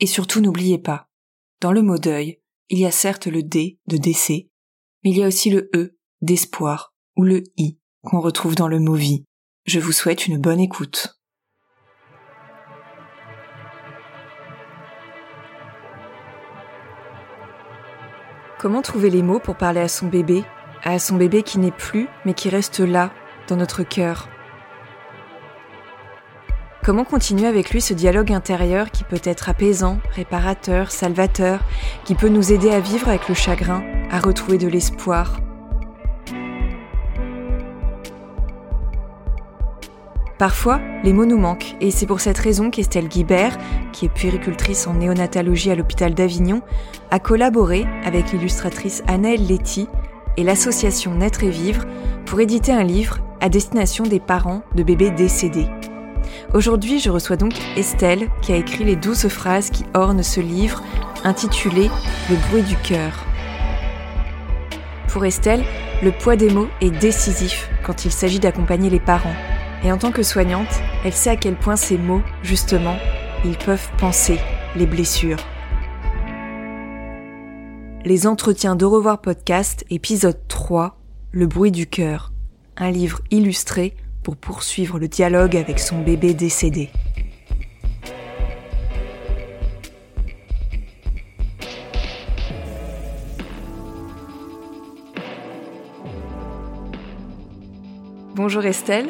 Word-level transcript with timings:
Et 0.00 0.06
surtout 0.06 0.40
n'oubliez 0.40 0.78
pas, 0.78 1.08
dans 1.60 1.72
le 1.72 1.82
mot 1.82 1.98
deuil, 1.98 2.40
il 2.70 2.78
y 2.78 2.86
a 2.86 2.90
certes 2.90 3.26
le 3.26 3.42
D 3.42 3.78
de 3.86 3.98
décès, 3.98 4.48
mais 5.04 5.10
il 5.10 5.18
y 5.18 5.22
a 5.22 5.26
aussi 5.26 5.50
le 5.50 5.68
E 5.74 5.98
d'espoir 6.22 6.94
ou 7.16 7.22
le 7.22 7.42
I 7.58 7.78
qu'on 8.02 8.20
retrouve 8.20 8.54
dans 8.54 8.68
le 8.68 8.80
mot 8.80 8.94
vie. 8.94 9.24
Je 9.66 9.78
vous 9.78 9.92
souhaite 9.92 10.26
une 10.26 10.38
bonne 10.38 10.58
écoute. 10.58 11.20
Comment 18.58 18.80
trouver 18.80 19.10
les 19.10 19.22
mots 19.22 19.40
pour 19.40 19.56
parler 19.56 19.80
à 19.80 19.88
son 19.88 20.06
bébé, 20.06 20.44
à 20.82 20.98
son 20.98 21.16
bébé 21.16 21.42
qui 21.42 21.58
n'est 21.58 21.70
plus 21.70 22.08
mais 22.24 22.32
qui 22.32 22.48
reste 22.48 22.80
là, 22.80 23.12
dans 23.48 23.56
notre 23.56 23.82
cœur? 23.82 24.29
Comment 26.82 27.04
continuer 27.04 27.46
avec 27.46 27.70
lui 27.70 27.82
ce 27.82 27.92
dialogue 27.92 28.32
intérieur 28.32 28.90
qui 28.90 29.04
peut 29.04 29.20
être 29.24 29.50
apaisant, 29.50 29.98
réparateur, 30.14 30.90
salvateur, 30.90 31.60
qui 32.04 32.14
peut 32.14 32.30
nous 32.30 32.52
aider 32.52 32.70
à 32.70 32.80
vivre 32.80 33.08
avec 33.08 33.28
le 33.28 33.34
chagrin, 33.34 33.84
à 34.10 34.18
retrouver 34.18 34.56
de 34.56 34.66
l'espoir? 34.66 35.40
Parfois, 40.38 40.80
les 41.04 41.12
mots 41.12 41.26
nous 41.26 41.36
manquent, 41.36 41.76
et 41.82 41.90
c'est 41.90 42.06
pour 42.06 42.20
cette 42.20 42.38
raison 42.38 42.70
qu'Estelle 42.70 43.08
Guibert, 43.08 43.58
qui 43.92 44.06
est 44.06 44.08
puéricultrice 44.08 44.86
en 44.86 44.94
néonatologie 44.94 45.70
à 45.70 45.74
l'hôpital 45.74 46.14
d'Avignon, 46.14 46.62
a 47.10 47.18
collaboré 47.18 47.84
avec 48.06 48.32
l'illustratrice 48.32 49.02
Anaëlle 49.06 49.46
Letty 49.46 49.86
et 50.38 50.44
l'association 50.44 51.14
Naître 51.14 51.44
et 51.44 51.50
Vivre 51.50 51.84
pour 52.24 52.40
éditer 52.40 52.72
un 52.72 52.84
livre 52.84 53.18
à 53.42 53.50
destination 53.50 54.04
des 54.04 54.20
parents 54.20 54.62
de 54.74 54.82
bébés 54.82 55.10
décédés. 55.10 55.66
Aujourd'hui, 56.52 56.98
je 56.98 57.10
reçois 57.10 57.36
donc 57.36 57.52
Estelle 57.76 58.28
qui 58.42 58.52
a 58.52 58.56
écrit 58.56 58.82
les 58.82 58.96
douze 58.96 59.28
phrases 59.28 59.70
qui 59.70 59.84
ornent 59.94 60.24
ce 60.24 60.40
livre 60.40 60.82
intitulé 61.22 61.88
Le 62.28 62.36
bruit 62.48 62.64
du 62.64 62.74
cœur. 62.76 63.24
Pour 65.06 65.24
Estelle, 65.24 65.62
le 66.02 66.10
poids 66.10 66.34
des 66.34 66.50
mots 66.50 66.66
est 66.80 66.90
décisif 66.90 67.70
quand 67.84 68.04
il 68.04 68.10
s'agit 68.10 68.40
d'accompagner 68.40 68.90
les 68.90 68.98
parents. 68.98 69.34
Et 69.84 69.92
en 69.92 69.96
tant 69.96 70.10
que 70.10 70.24
soignante, 70.24 70.80
elle 71.04 71.12
sait 71.12 71.30
à 71.30 71.36
quel 71.36 71.54
point 71.54 71.76
ces 71.76 71.96
mots, 71.96 72.22
justement, 72.42 72.96
ils 73.44 73.56
peuvent 73.56 73.88
penser 73.98 74.40
les 74.74 74.86
blessures. 74.86 75.38
Les 78.04 78.26
entretiens 78.26 78.74
d'Au 78.74 78.90
revoir 78.90 79.20
podcast, 79.20 79.84
épisode 79.88 80.40
3, 80.48 80.96
Le 81.30 81.46
bruit 81.46 81.70
du 81.70 81.86
cœur. 81.86 82.32
Un 82.76 82.90
livre 82.90 83.20
illustré 83.30 83.94
pour 84.30 84.36
poursuivre 84.36 85.00
le 85.00 85.08
dialogue 85.08 85.56
avec 85.56 85.80
son 85.80 86.02
bébé 86.02 86.34
décédé. 86.34 86.90
Bonjour 98.36 98.64
Estelle. 98.64 99.08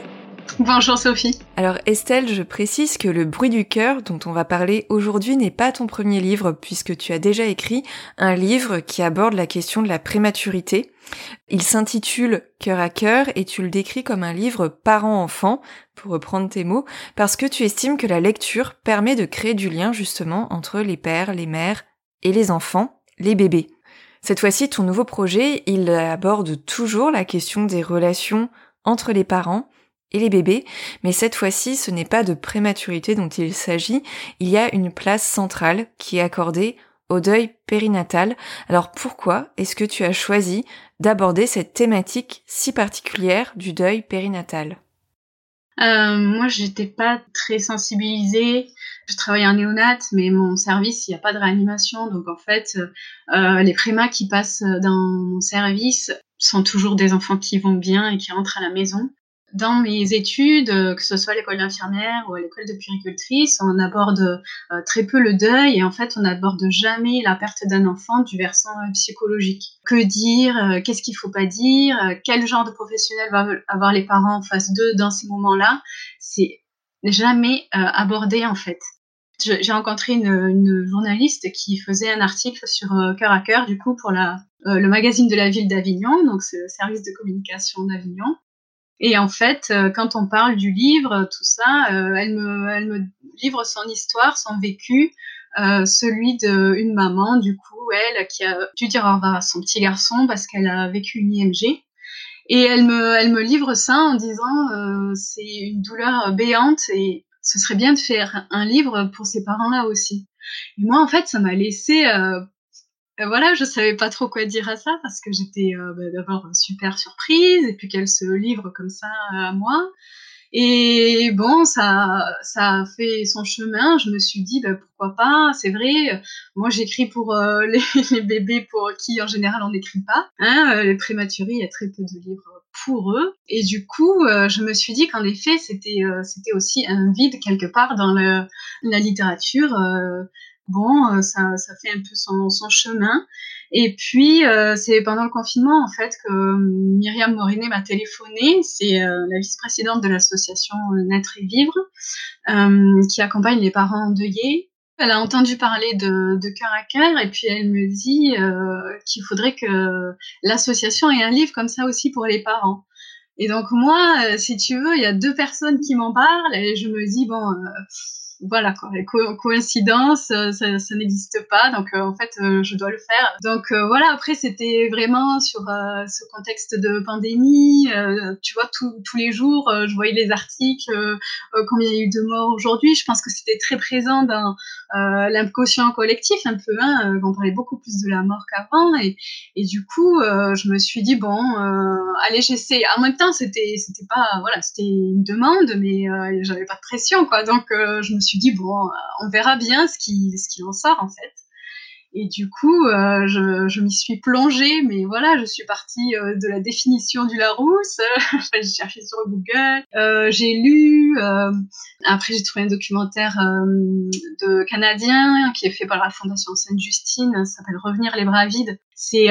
Bonjour 0.58 0.98
Sophie. 0.98 1.38
Alors 1.56 1.78
Estelle, 1.86 2.28
je 2.28 2.42
précise 2.42 2.98
que 2.98 3.08
Le 3.08 3.24
bruit 3.24 3.50
du 3.50 3.64
cœur 3.64 4.02
dont 4.02 4.18
on 4.26 4.32
va 4.32 4.44
parler 4.44 4.86
aujourd'hui 4.88 5.36
n'est 5.36 5.50
pas 5.50 5.72
ton 5.72 5.86
premier 5.86 6.20
livre 6.20 6.52
puisque 6.52 6.96
tu 6.96 7.12
as 7.12 7.18
déjà 7.18 7.44
écrit 7.44 7.82
un 8.18 8.34
livre 8.34 8.80
qui 8.80 9.02
aborde 9.02 9.34
la 9.34 9.46
question 9.46 9.82
de 9.82 9.88
la 9.88 9.98
prématurité. 9.98 10.92
Il 11.48 11.62
s'intitule 11.62 12.42
Cœur 12.58 12.80
à 12.80 12.88
cœur 12.88 13.26
et 13.34 13.44
tu 13.44 13.62
le 13.62 13.70
décris 13.70 14.04
comme 14.04 14.22
un 14.22 14.32
livre 14.32 14.68
parent-enfant, 14.68 15.60
pour 15.94 16.12
reprendre 16.12 16.48
tes 16.48 16.64
mots, 16.64 16.84
parce 17.16 17.36
que 17.36 17.46
tu 17.46 17.64
estimes 17.64 17.96
que 17.96 18.06
la 18.06 18.20
lecture 18.20 18.74
permet 18.74 19.16
de 19.16 19.26
créer 19.26 19.54
du 19.54 19.68
lien 19.68 19.92
justement 19.92 20.52
entre 20.52 20.80
les 20.80 20.96
pères, 20.96 21.34
les 21.34 21.46
mères 21.46 21.84
et 22.22 22.32
les 22.32 22.50
enfants, 22.50 23.02
les 23.18 23.34
bébés. 23.34 23.66
Cette 24.22 24.40
fois-ci, 24.40 24.68
ton 24.68 24.82
nouveau 24.82 25.04
projet, 25.04 25.62
il 25.66 25.90
aborde 25.90 26.64
toujours 26.64 27.10
la 27.10 27.24
question 27.24 27.64
des 27.64 27.82
relations 27.82 28.48
entre 28.84 29.12
les 29.12 29.24
parents 29.24 29.68
et 30.12 30.18
les 30.18 30.30
bébés, 30.30 30.64
mais 31.02 31.12
cette 31.12 31.34
fois-ci 31.34 31.76
ce 31.76 31.90
n'est 31.90 32.04
pas 32.04 32.22
de 32.22 32.34
prématurité 32.34 33.14
dont 33.14 33.28
il 33.28 33.54
s'agit, 33.54 34.02
il 34.40 34.48
y 34.48 34.56
a 34.56 34.74
une 34.74 34.92
place 34.92 35.22
centrale 35.22 35.86
qui 35.98 36.18
est 36.18 36.22
accordée 36.22 36.76
au 37.08 37.20
deuil 37.20 37.50
périnatal. 37.66 38.36
Alors 38.68 38.92
pourquoi 38.92 39.48
est-ce 39.56 39.76
que 39.76 39.84
tu 39.84 40.04
as 40.04 40.12
choisi 40.12 40.64
d'aborder 41.00 41.46
cette 41.46 41.74
thématique 41.74 42.42
si 42.46 42.72
particulière 42.72 43.52
du 43.56 43.72
deuil 43.72 44.02
périnatal? 44.02 44.78
Euh, 45.80 46.16
Moi 46.16 46.48
j'étais 46.48 46.86
pas 46.86 47.22
très 47.32 47.58
sensibilisée, 47.58 48.68
je 49.08 49.16
travaille 49.16 49.46
en 49.46 49.54
néonat, 49.54 49.98
mais 50.12 50.30
mon 50.30 50.56
service 50.56 51.08
il 51.08 51.12
n'y 51.12 51.16
a 51.16 51.20
pas 51.20 51.32
de 51.32 51.38
réanimation, 51.38 52.10
donc 52.10 52.28
en 52.28 52.36
fait 52.36 52.78
euh, 53.34 53.62
les 53.62 53.74
prémas 53.74 54.08
qui 54.08 54.28
passent 54.28 54.62
dans 54.82 54.96
mon 54.96 55.40
service 55.40 56.12
sont 56.38 56.62
toujours 56.62 56.96
des 56.96 57.12
enfants 57.12 57.38
qui 57.38 57.58
vont 57.58 57.74
bien 57.74 58.08
et 58.10 58.18
qui 58.18 58.32
rentrent 58.32 58.58
à 58.58 58.62
la 58.62 58.70
maison 58.70 59.10
dans 59.52 59.80
mes 59.80 60.12
études, 60.12 60.70
euh, 60.70 60.94
que 60.94 61.02
ce 61.02 61.16
soit 61.16 61.32
à 61.32 61.36
l'école 61.36 61.58
d'infirmière 61.58 62.24
ou 62.28 62.34
à 62.34 62.40
l'école 62.40 62.66
de 62.66 62.74
puéricultrice, 62.74 63.58
on 63.60 63.78
aborde 63.78 64.42
euh, 64.72 64.82
très 64.86 65.04
peu 65.04 65.20
le 65.20 65.34
deuil 65.34 65.78
et 65.78 65.82
en 65.82 65.90
fait 65.90 66.14
on 66.16 66.20
n'aborde 66.20 66.62
jamais 66.70 67.20
la 67.24 67.34
perte 67.34 67.62
d'un 67.66 67.86
enfant 67.86 68.22
du 68.22 68.36
versant 68.36 68.70
euh, 68.70 68.92
psychologique. 68.92 69.64
Que 69.84 70.02
dire 70.04 70.82
Qu'est-ce 70.84 71.02
qu'il 71.02 71.16
faut 71.16 71.30
pas 71.30 71.46
dire 71.46 71.96
Quel 72.24 72.46
genre 72.46 72.64
de 72.64 72.70
professionnel 72.70 73.28
va 73.32 73.48
avoir 73.68 73.92
les 73.92 74.04
parents 74.04 74.36
en 74.36 74.42
face 74.42 74.72
d'eux 74.72 74.94
dans 74.96 75.10
ces 75.10 75.26
moments-là 75.26 75.82
C'est 76.20 76.60
jamais 77.02 77.66
abordé 77.72 78.46
en 78.46 78.54
fait. 78.54 78.78
J'ai 79.42 79.72
rencontré 79.72 80.12
une, 80.12 80.86
journaliste 80.86 81.50
qui 81.52 81.78
faisait 81.78 82.12
un 82.12 82.20
article 82.20 82.60
sur 82.66 82.88
Cœur 83.18 83.32
à 83.32 83.40
Cœur, 83.40 83.66
du 83.66 83.78
coup, 83.78 83.96
pour 83.96 84.12
le 84.12 84.86
magazine 84.86 85.28
de 85.28 85.34
la 85.34 85.48
ville 85.48 85.66
d'Avignon, 85.66 86.24
donc 86.24 86.42
le 86.52 86.68
service 86.68 87.02
de 87.02 87.10
communication 87.18 87.84
d'Avignon. 87.84 88.36
Et 89.00 89.16
en 89.16 89.28
fait, 89.28 89.68
euh, 89.70 89.90
quand 89.90 90.14
on 90.14 90.26
parle 90.28 90.56
du 90.56 90.72
livre, 90.72 91.28
tout 91.30 91.44
ça, 91.44 91.86
euh, 91.90 92.14
elle, 92.14 92.34
me, 92.34 93.00
livre 93.42 93.64
son 93.64 93.82
histoire, 93.88 94.36
son 94.36 94.58
vécu, 94.60 95.12
euh, 95.58 95.84
celui 95.84 96.36
d'une 96.36 96.94
maman, 96.94 97.38
du 97.38 97.56
coup, 97.56 97.90
elle, 97.92 98.26
qui 98.28 98.44
a 98.44 98.56
dû 98.76 98.88
dire 98.88 99.04
au 99.04 99.14
revoir 99.14 99.36
à 99.36 99.40
son 99.40 99.60
petit 99.60 99.80
garçon 99.80 100.26
parce 100.28 100.46
qu'elle 100.46 100.68
a 100.68 100.88
vécu 100.88 101.18
une 101.18 101.34
IMG. 101.34 101.82
Et 102.48 102.62
elle 102.62 102.84
me, 102.84 103.40
livre 103.40 103.74
ça 103.74 103.96
en 103.96 104.14
disant 104.14 104.70
euh, 104.72 105.14
c'est 105.14 105.46
une 105.46 105.82
douleur 105.82 106.32
béante 106.32 106.80
et 106.92 107.24
ce 107.42 107.58
serait 107.58 107.76
bien 107.76 107.92
de 107.92 107.98
faire 107.98 108.46
un 108.50 108.64
livre 108.64 109.10
pour 109.14 109.24
ces 109.26 109.44
parents-là 109.44 109.86
aussi. 109.86 110.26
Et 110.78 110.82
moi, 110.84 111.00
en 111.00 111.06
fait, 111.06 111.28
ça 111.28 111.38
m'a 111.38 111.54
laissé 111.54 112.06
euh, 112.06 112.40
voilà, 113.26 113.54
je 113.54 113.64
savais 113.64 113.96
pas 113.96 114.08
trop 114.08 114.28
quoi 114.28 114.44
dire 114.44 114.68
à 114.68 114.76
ça 114.76 114.92
parce 115.02 115.20
que 115.20 115.30
j'étais 115.32 115.74
euh, 115.74 115.92
bah, 115.94 116.04
d'abord 116.14 116.48
super 116.52 116.98
surprise 116.98 117.66
et 117.66 117.74
puis 117.74 117.88
qu'elle 117.88 118.08
se 118.08 118.24
livre 118.24 118.72
comme 118.74 118.90
ça 118.90 119.08
à 119.32 119.52
moi. 119.52 119.90
Et 120.52 121.30
bon, 121.32 121.64
ça, 121.64 122.24
ça 122.42 122.80
a 122.80 122.84
fait 122.84 123.24
son 123.24 123.44
chemin. 123.44 123.98
Je 123.98 124.10
me 124.10 124.18
suis 124.18 124.42
dit, 124.42 124.60
bah, 124.60 124.74
pourquoi 124.74 125.14
pas? 125.14 125.52
C'est 125.52 125.70
vrai. 125.70 126.22
Moi, 126.56 126.70
j'écris 126.70 127.06
pour 127.06 127.34
euh, 127.34 127.66
les, 128.10 128.20
bébés 128.22 128.66
pour 128.68 128.90
qui, 128.98 129.22
en 129.22 129.28
général, 129.28 129.62
on 129.62 129.70
n'écrit 129.70 130.00
pas. 130.00 130.28
Hein, 130.40 130.72
euh, 130.74 130.82
les 130.84 130.96
prématurés, 130.96 131.52
il 131.52 131.60
y 131.60 131.64
a 131.64 131.68
très 131.68 131.86
peu 131.86 132.02
de 132.02 132.24
livres 132.24 132.64
pour 132.84 133.12
eux. 133.12 133.34
Et 133.48 133.62
du 133.62 133.86
coup, 133.86 134.26
je 134.26 134.62
me 134.64 134.72
suis 134.72 134.92
dit 134.92 135.08
qu'en 135.08 135.22
effet, 135.24 135.58
c'était 135.58 136.02
aussi 136.54 136.86
un 136.88 137.12
vide 137.12 137.38
quelque 137.40 137.66
part 137.66 137.94
dans 137.94 138.14
la 138.14 138.98
littérature. 138.98 139.74
Bon, 140.70 141.22
ça, 141.22 141.56
ça 141.56 141.74
fait 141.82 141.90
un 141.90 141.98
peu 141.98 142.14
son, 142.14 142.68
chemin. 142.68 143.24
Et 143.72 143.94
puis, 143.96 144.44
euh, 144.44 144.74
c'est 144.74 145.02
pendant 145.02 145.24
le 145.24 145.30
confinement, 145.30 145.84
en 145.84 145.88
fait, 145.88 146.12
que 146.24 146.32
Myriam 146.98 147.34
Morinet 147.34 147.68
m'a 147.68 147.82
téléphoné. 147.82 148.62
C'est 148.62 149.00
euh, 149.00 149.26
la 149.30 149.38
vice-présidente 149.38 150.02
de 150.02 150.08
l'association 150.08 150.76
Naître 151.06 151.36
et 151.38 151.46
Vivre, 151.46 151.74
euh, 152.48 153.00
qui 153.12 153.22
accompagne 153.22 153.60
les 153.60 153.70
parents 153.70 154.08
endeuillés. 154.08 154.70
Elle 154.98 155.12
a 155.12 155.20
entendu 155.20 155.56
parler 155.56 155.94
de, 155.94 156.36
de 156.36 156.48
cœur 156.58 156.68
à 156.78 156.82
cœur 156.82 157.18
et 157.22 157.30
puis 157.30 157.46
elle 157.46 157.70
me 157.70 157.88
dit 157.88 158.34
qu'il 159.06 159.22
faudrait 159.26 159.54
que 159.54 160.12
l'association 160.42 161.10
ait 161.10 161.22
un 161.22 161.30
livre 161.30 161.52
comme 161.54 161.68
ça 161.68 161.86
aussi 161.86 162.10
pour 162.10 162.26
les 162.26 162.42
parents. 162.42 162.84
Et 163.38 163.48
donc 163.48 163.64
moi, 163.70 164.36
si 164.36 164.58
tu 164.58 164.78
veux, 164.78 164.94
il 164.96 165.02
y 165.02 165.06
a 165.06 165.14
deux 165.14 165.34
personnes 165.34 165.80
qui 165.80 165.94
m'en 165.94 166.12
parlent 166.12 166.54
et 166.54 166.76
je 166.76 166.88
me 166.88 167.06
dis, 167.08 167.24
bon 167.26 167.40
voilà 168.48 168.72
quoi, 168.72 168.90
coïncidence, 169.36 170.30
euh, 170.30 170.52
ça, 170.52 170.94
n'existe 170.94 171.46
pas, 171.50 171.70
donc 171.70 171.88
euh, 171.94 172.00
en 172.00 172.14
fait 172.14 172.30
euh, 172.40 172.62
je 172.62 172.76
dois 172.76 172.90
le 172.90 172.98
faire. 172.98 173.36
Donc 173.42 173.66
voilà, 173.70 174.12
après 174.12 174.34
c'était 174.34 174.88
vraiment 174.90 175.40
sur 175.40 175.60
ce 175.60 176.24
contexte 176.34 176.78
de 176.78 177.00
pandémie, 177.04 177.88
tu 178.42 178.54
vois 178.54 178.68
tous 178.72 179.16
les 179.16 179.32
jours 179.32 179.70
je 179.86 179.94
voyais 179.94 180.12
les 180.12 180.30
articles, 180.30 180.90
combien 181.68 181.88
il 181.88 181.94
y 181.94 182.00
a 182.00 182.04
eu 182.04 182.08
de 182.08 182.22
morts 182.28 182.52
aujourd'hui, 182.54 182.94
je 182.94 183.04
pense 183.04 183.20
que 183.22 183.30
c'était 183.30 183.58
très 183.58 183.76
présent 183.76 184.22
dans 184.22 184.54
l'inconscient 184.92 185.90
collectif 185.92 186.38
un 186.46 186.54
peu, 186.54 186.76
hein, 186.80 187.20
on 187.22 187.34
parlait 187.34 187.52
beaucoup 187.52 187.78
plus 187.78 188.02
de 188.02 188.10
la 188.10 188.22
mort 188.22 188.44
qu'avant. 188.50 188.94
Et, 188.96 189.16
et 189.56 189.64
du 189.64 189.84
coup 189.84 190.20
je 190.20 190.70
me 190.70 190.78
suis 190.78 191.02
dit 191.02 191.16
bon 191.16 191.40
allez 192.28 192.40
j'essaie. 192.40 192.82
En 192.96 193.02
même 193.02 193.16
temps 193.16 193.32
c'était 193.32 193.74
c'était 193.76 194.06
pas 194.08 194.40
voilà 194.40 194.62
c'était 194.62 194.82
une 194.82 195.24
demande 195.24 195.74
mais 195.78 196.04
j'avais 196.42 196.64
pas 196.64 196.74
de 196.74 196.80
pression 196.80 197.24
quoi, 197.26 197.44
donc 197.44 197.64
je 197.70 198.14
me 198.14 198.20
suis 198.20 198.29
suis 198.30 198.38
dit, 198.38 198.52
bon, 198.52 198.86
euh, 198.86 199.24
on 199.24 199.30
verra 199.30 199.56
bien 199.56 199.86
ce 199.86 199.98
qui, 199.98 200.36
ce 200.38 200.48
qui 200.48 200.62
en 200.62 200.72
sort 200.72 200.98
en 201.00 201.08
fait. 201.08 201.34
Et 202.12 202.26
du 202.26 202.50
coup, 202.50 202.86
euh, 202.86 203.28
je, 203.28 203.68
je 203.68 203.80
m'y 203.80 203.92
suis 203.92 204.18
plongée, 204.18 204.82
mais 204.82 205.04
voilà, 205.04 205.38
je 205.38 205.44
suis 205.44 205.64
partie 205.64 206.16
euh, 206.16 206.34
de 206.42 206.48
la 206.48 206.58
définition 206.58 207.24
du 207.24 207.36
Larousse. 207.36 208.00
j'ai 208.52 208.64
cherché 208.64 209.00
sur 209.00 209.18
Google, 209.28 209.84
j'ai 210.32 210.54
lu. 210.54 211.16
Après, 212.06 212.34
j'ai 212.34 212.42
trouvé 212.42 212.64
un 212.64 212.68
documentaire 212.68 213.36
de 213.36 214.64
canadien 214.64 215.52
qui 215.52 215.66
est 215.66 215.70
fait 215.70 215.86
par 215.86 215.98
la 215.98 216.10
Fondation 216.10 216.54
Sainte-Justine. 216.56 217.32
Ça 217.44 217.58
s'appelle 217.58 217.78
Revenir 217.82 218.16
les 218.16 218.24
bras 218.24 218.46
vides. 218.46 218.80
C'est 219.02 219.28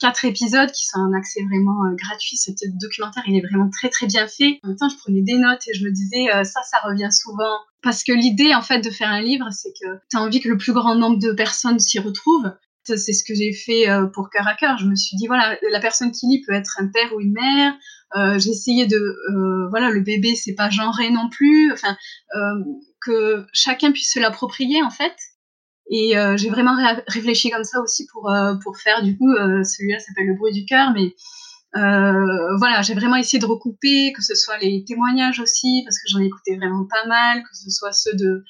quatre 0.00 0.24
épisodes 0.24 0.72
qui 0.72 0.86
sont 0.86 0.98
en 0.98 1.12
accès 1.12 1.42
vraiment 1.44 1.82
gratuit. 1.94 2.38
Ce 2.38 2.50
documentaire, 2.80 3.22
il 3.26 3.36
est 3.36 3.46
vraiment 3.46 3.68
très 3.68 3.90
très 3.90 4.06
bien 4.06 4.26
fait. 4.26 4.58
En 4.64 4.68
même 4.68 4.76
temps, 4.78 4.88
je 4.88 4.96
prenais 4.96 5.20
des 5.20 5.36
notes 5.36 5.62
et 5.68 5.74
je 5.74 5.84
me 5.84 5.90
disais, 5.90 6.28
ça, 6.44 6.62
ça 6.62 6.78
revient 6.82 7.10
souvent 7.12 7.58
parce 7.82 8.04
que 8.04 8.12
l'idée, 8.12 8.54
en 8.54 8.62
fait, 8.62 8.80
de 8.80 8.90
faire 8.90 9.10
un 9.10 9.20
livre, 9.20 9.48
c'est 9.50 9.72
que 9.72 9.88
tu 10.10 10.16
as 10.16 10.20
envie 10.20 10.40
que 10.40 10.48
le 10.48 10.56
plus 10.56 10.72
grand 10.72 10.94
nombre 10.94 11.18
de 11.18 11.32
personnes 11.32 11.78
s'y 11.80 11.98
retrouvent. 11.98 12.52
C'est 12.84 13.12
ce 13.12 13.22
que 13.22 13.34
j'ai 13.34 13.52
fait 13.52 13.88
euh, 13.88 14.06
pour 14.06 14.28
cœur 14.30 14.46
à 14.48 14.54
cœur. 14.54 14.76
Je 14.78 14.86
me 14.86 14.96
suis 14.96 15.16
dit, 15.16 15.28
voilà, 15.28 15.56
la 15.70 15.78
personne 15.78 16.10
qui 16.10 16.26
lit 16.26 16.42
peut 16.44 16.52
être 16.52 16.78
un 16.80 16.88
père 16.88 17.14
ou 17.14 17.20
une 17.20 17.32
mère. 17.32 17.74
Euh, 18.16 18.38
j'ai 18.40 18.50
essayé 18.50 18.86
de, 18.86 18.96
euh, 18.96 19.68
voilà, 19.70 19.90
le 19.90 20.00
bébé, 20.00 20.34
c'est 20.34 20.54
pas 20.54 20.68
genré 20.68 21.10
non 21.10 21.28
plus. 21.28 21.72
Enfin, 21.72 21.96
euh, 22.34 22.64
que 23.00 23.46
chacun 23.52 23.92
puisse 23.92 24.12
se 24.12 24.18
l'approprier, 24.18 24.82
en 24.82 24.90
fait. 24.90 25.14
Et 25.94 26.16
euh, 26.16 26.36
j'ai 26.36 26.48
vraiment 26.48 26.74
réfléchi 27.06 27.50
comme 27.50 27.64
ça 27.64 27.80
aussi 27.80 28.06
pour, 28.06 28.32
pour 28.64 28.78
faire, 28.78 29.02
du 29.02 29.16
coup, 29.16 29.30
celui-là 29.30 29.98
s'appelle 29.98 30.26
Le 30.26 30.34
bruit 30.34 30.52
du 30.52 30.64
cœur, 30.64 30.90
mais 30.94 31.14
euh, 31.74 32.56
voilà, 32.58 32.82
j'ai 32.82 32.94
vraiment 32.94 33.16
essayé 33.16 33.38
de 33.38 33.46
recouper, 33.46 34.12
que 34.12 34.22
ce 34.22 34.34
soit 34.34 34.58
les 34.58 34.84
témoignages 34.84 35.40
aussi, 35.40 35.82
parce 35.84 35.96
que 35.98 36.04
j'en 36.08 36.20
ai 36.20 36.26
écouté 36.26 36.56
vraiment 36.56 36.84
pas 36.84 37.06
mal, 37.06 37.42
que 37.42 37.56
ce 37.56 37.70
soit 37.70 37.92
ceux 37.92 38.14
de... 38.14 38.44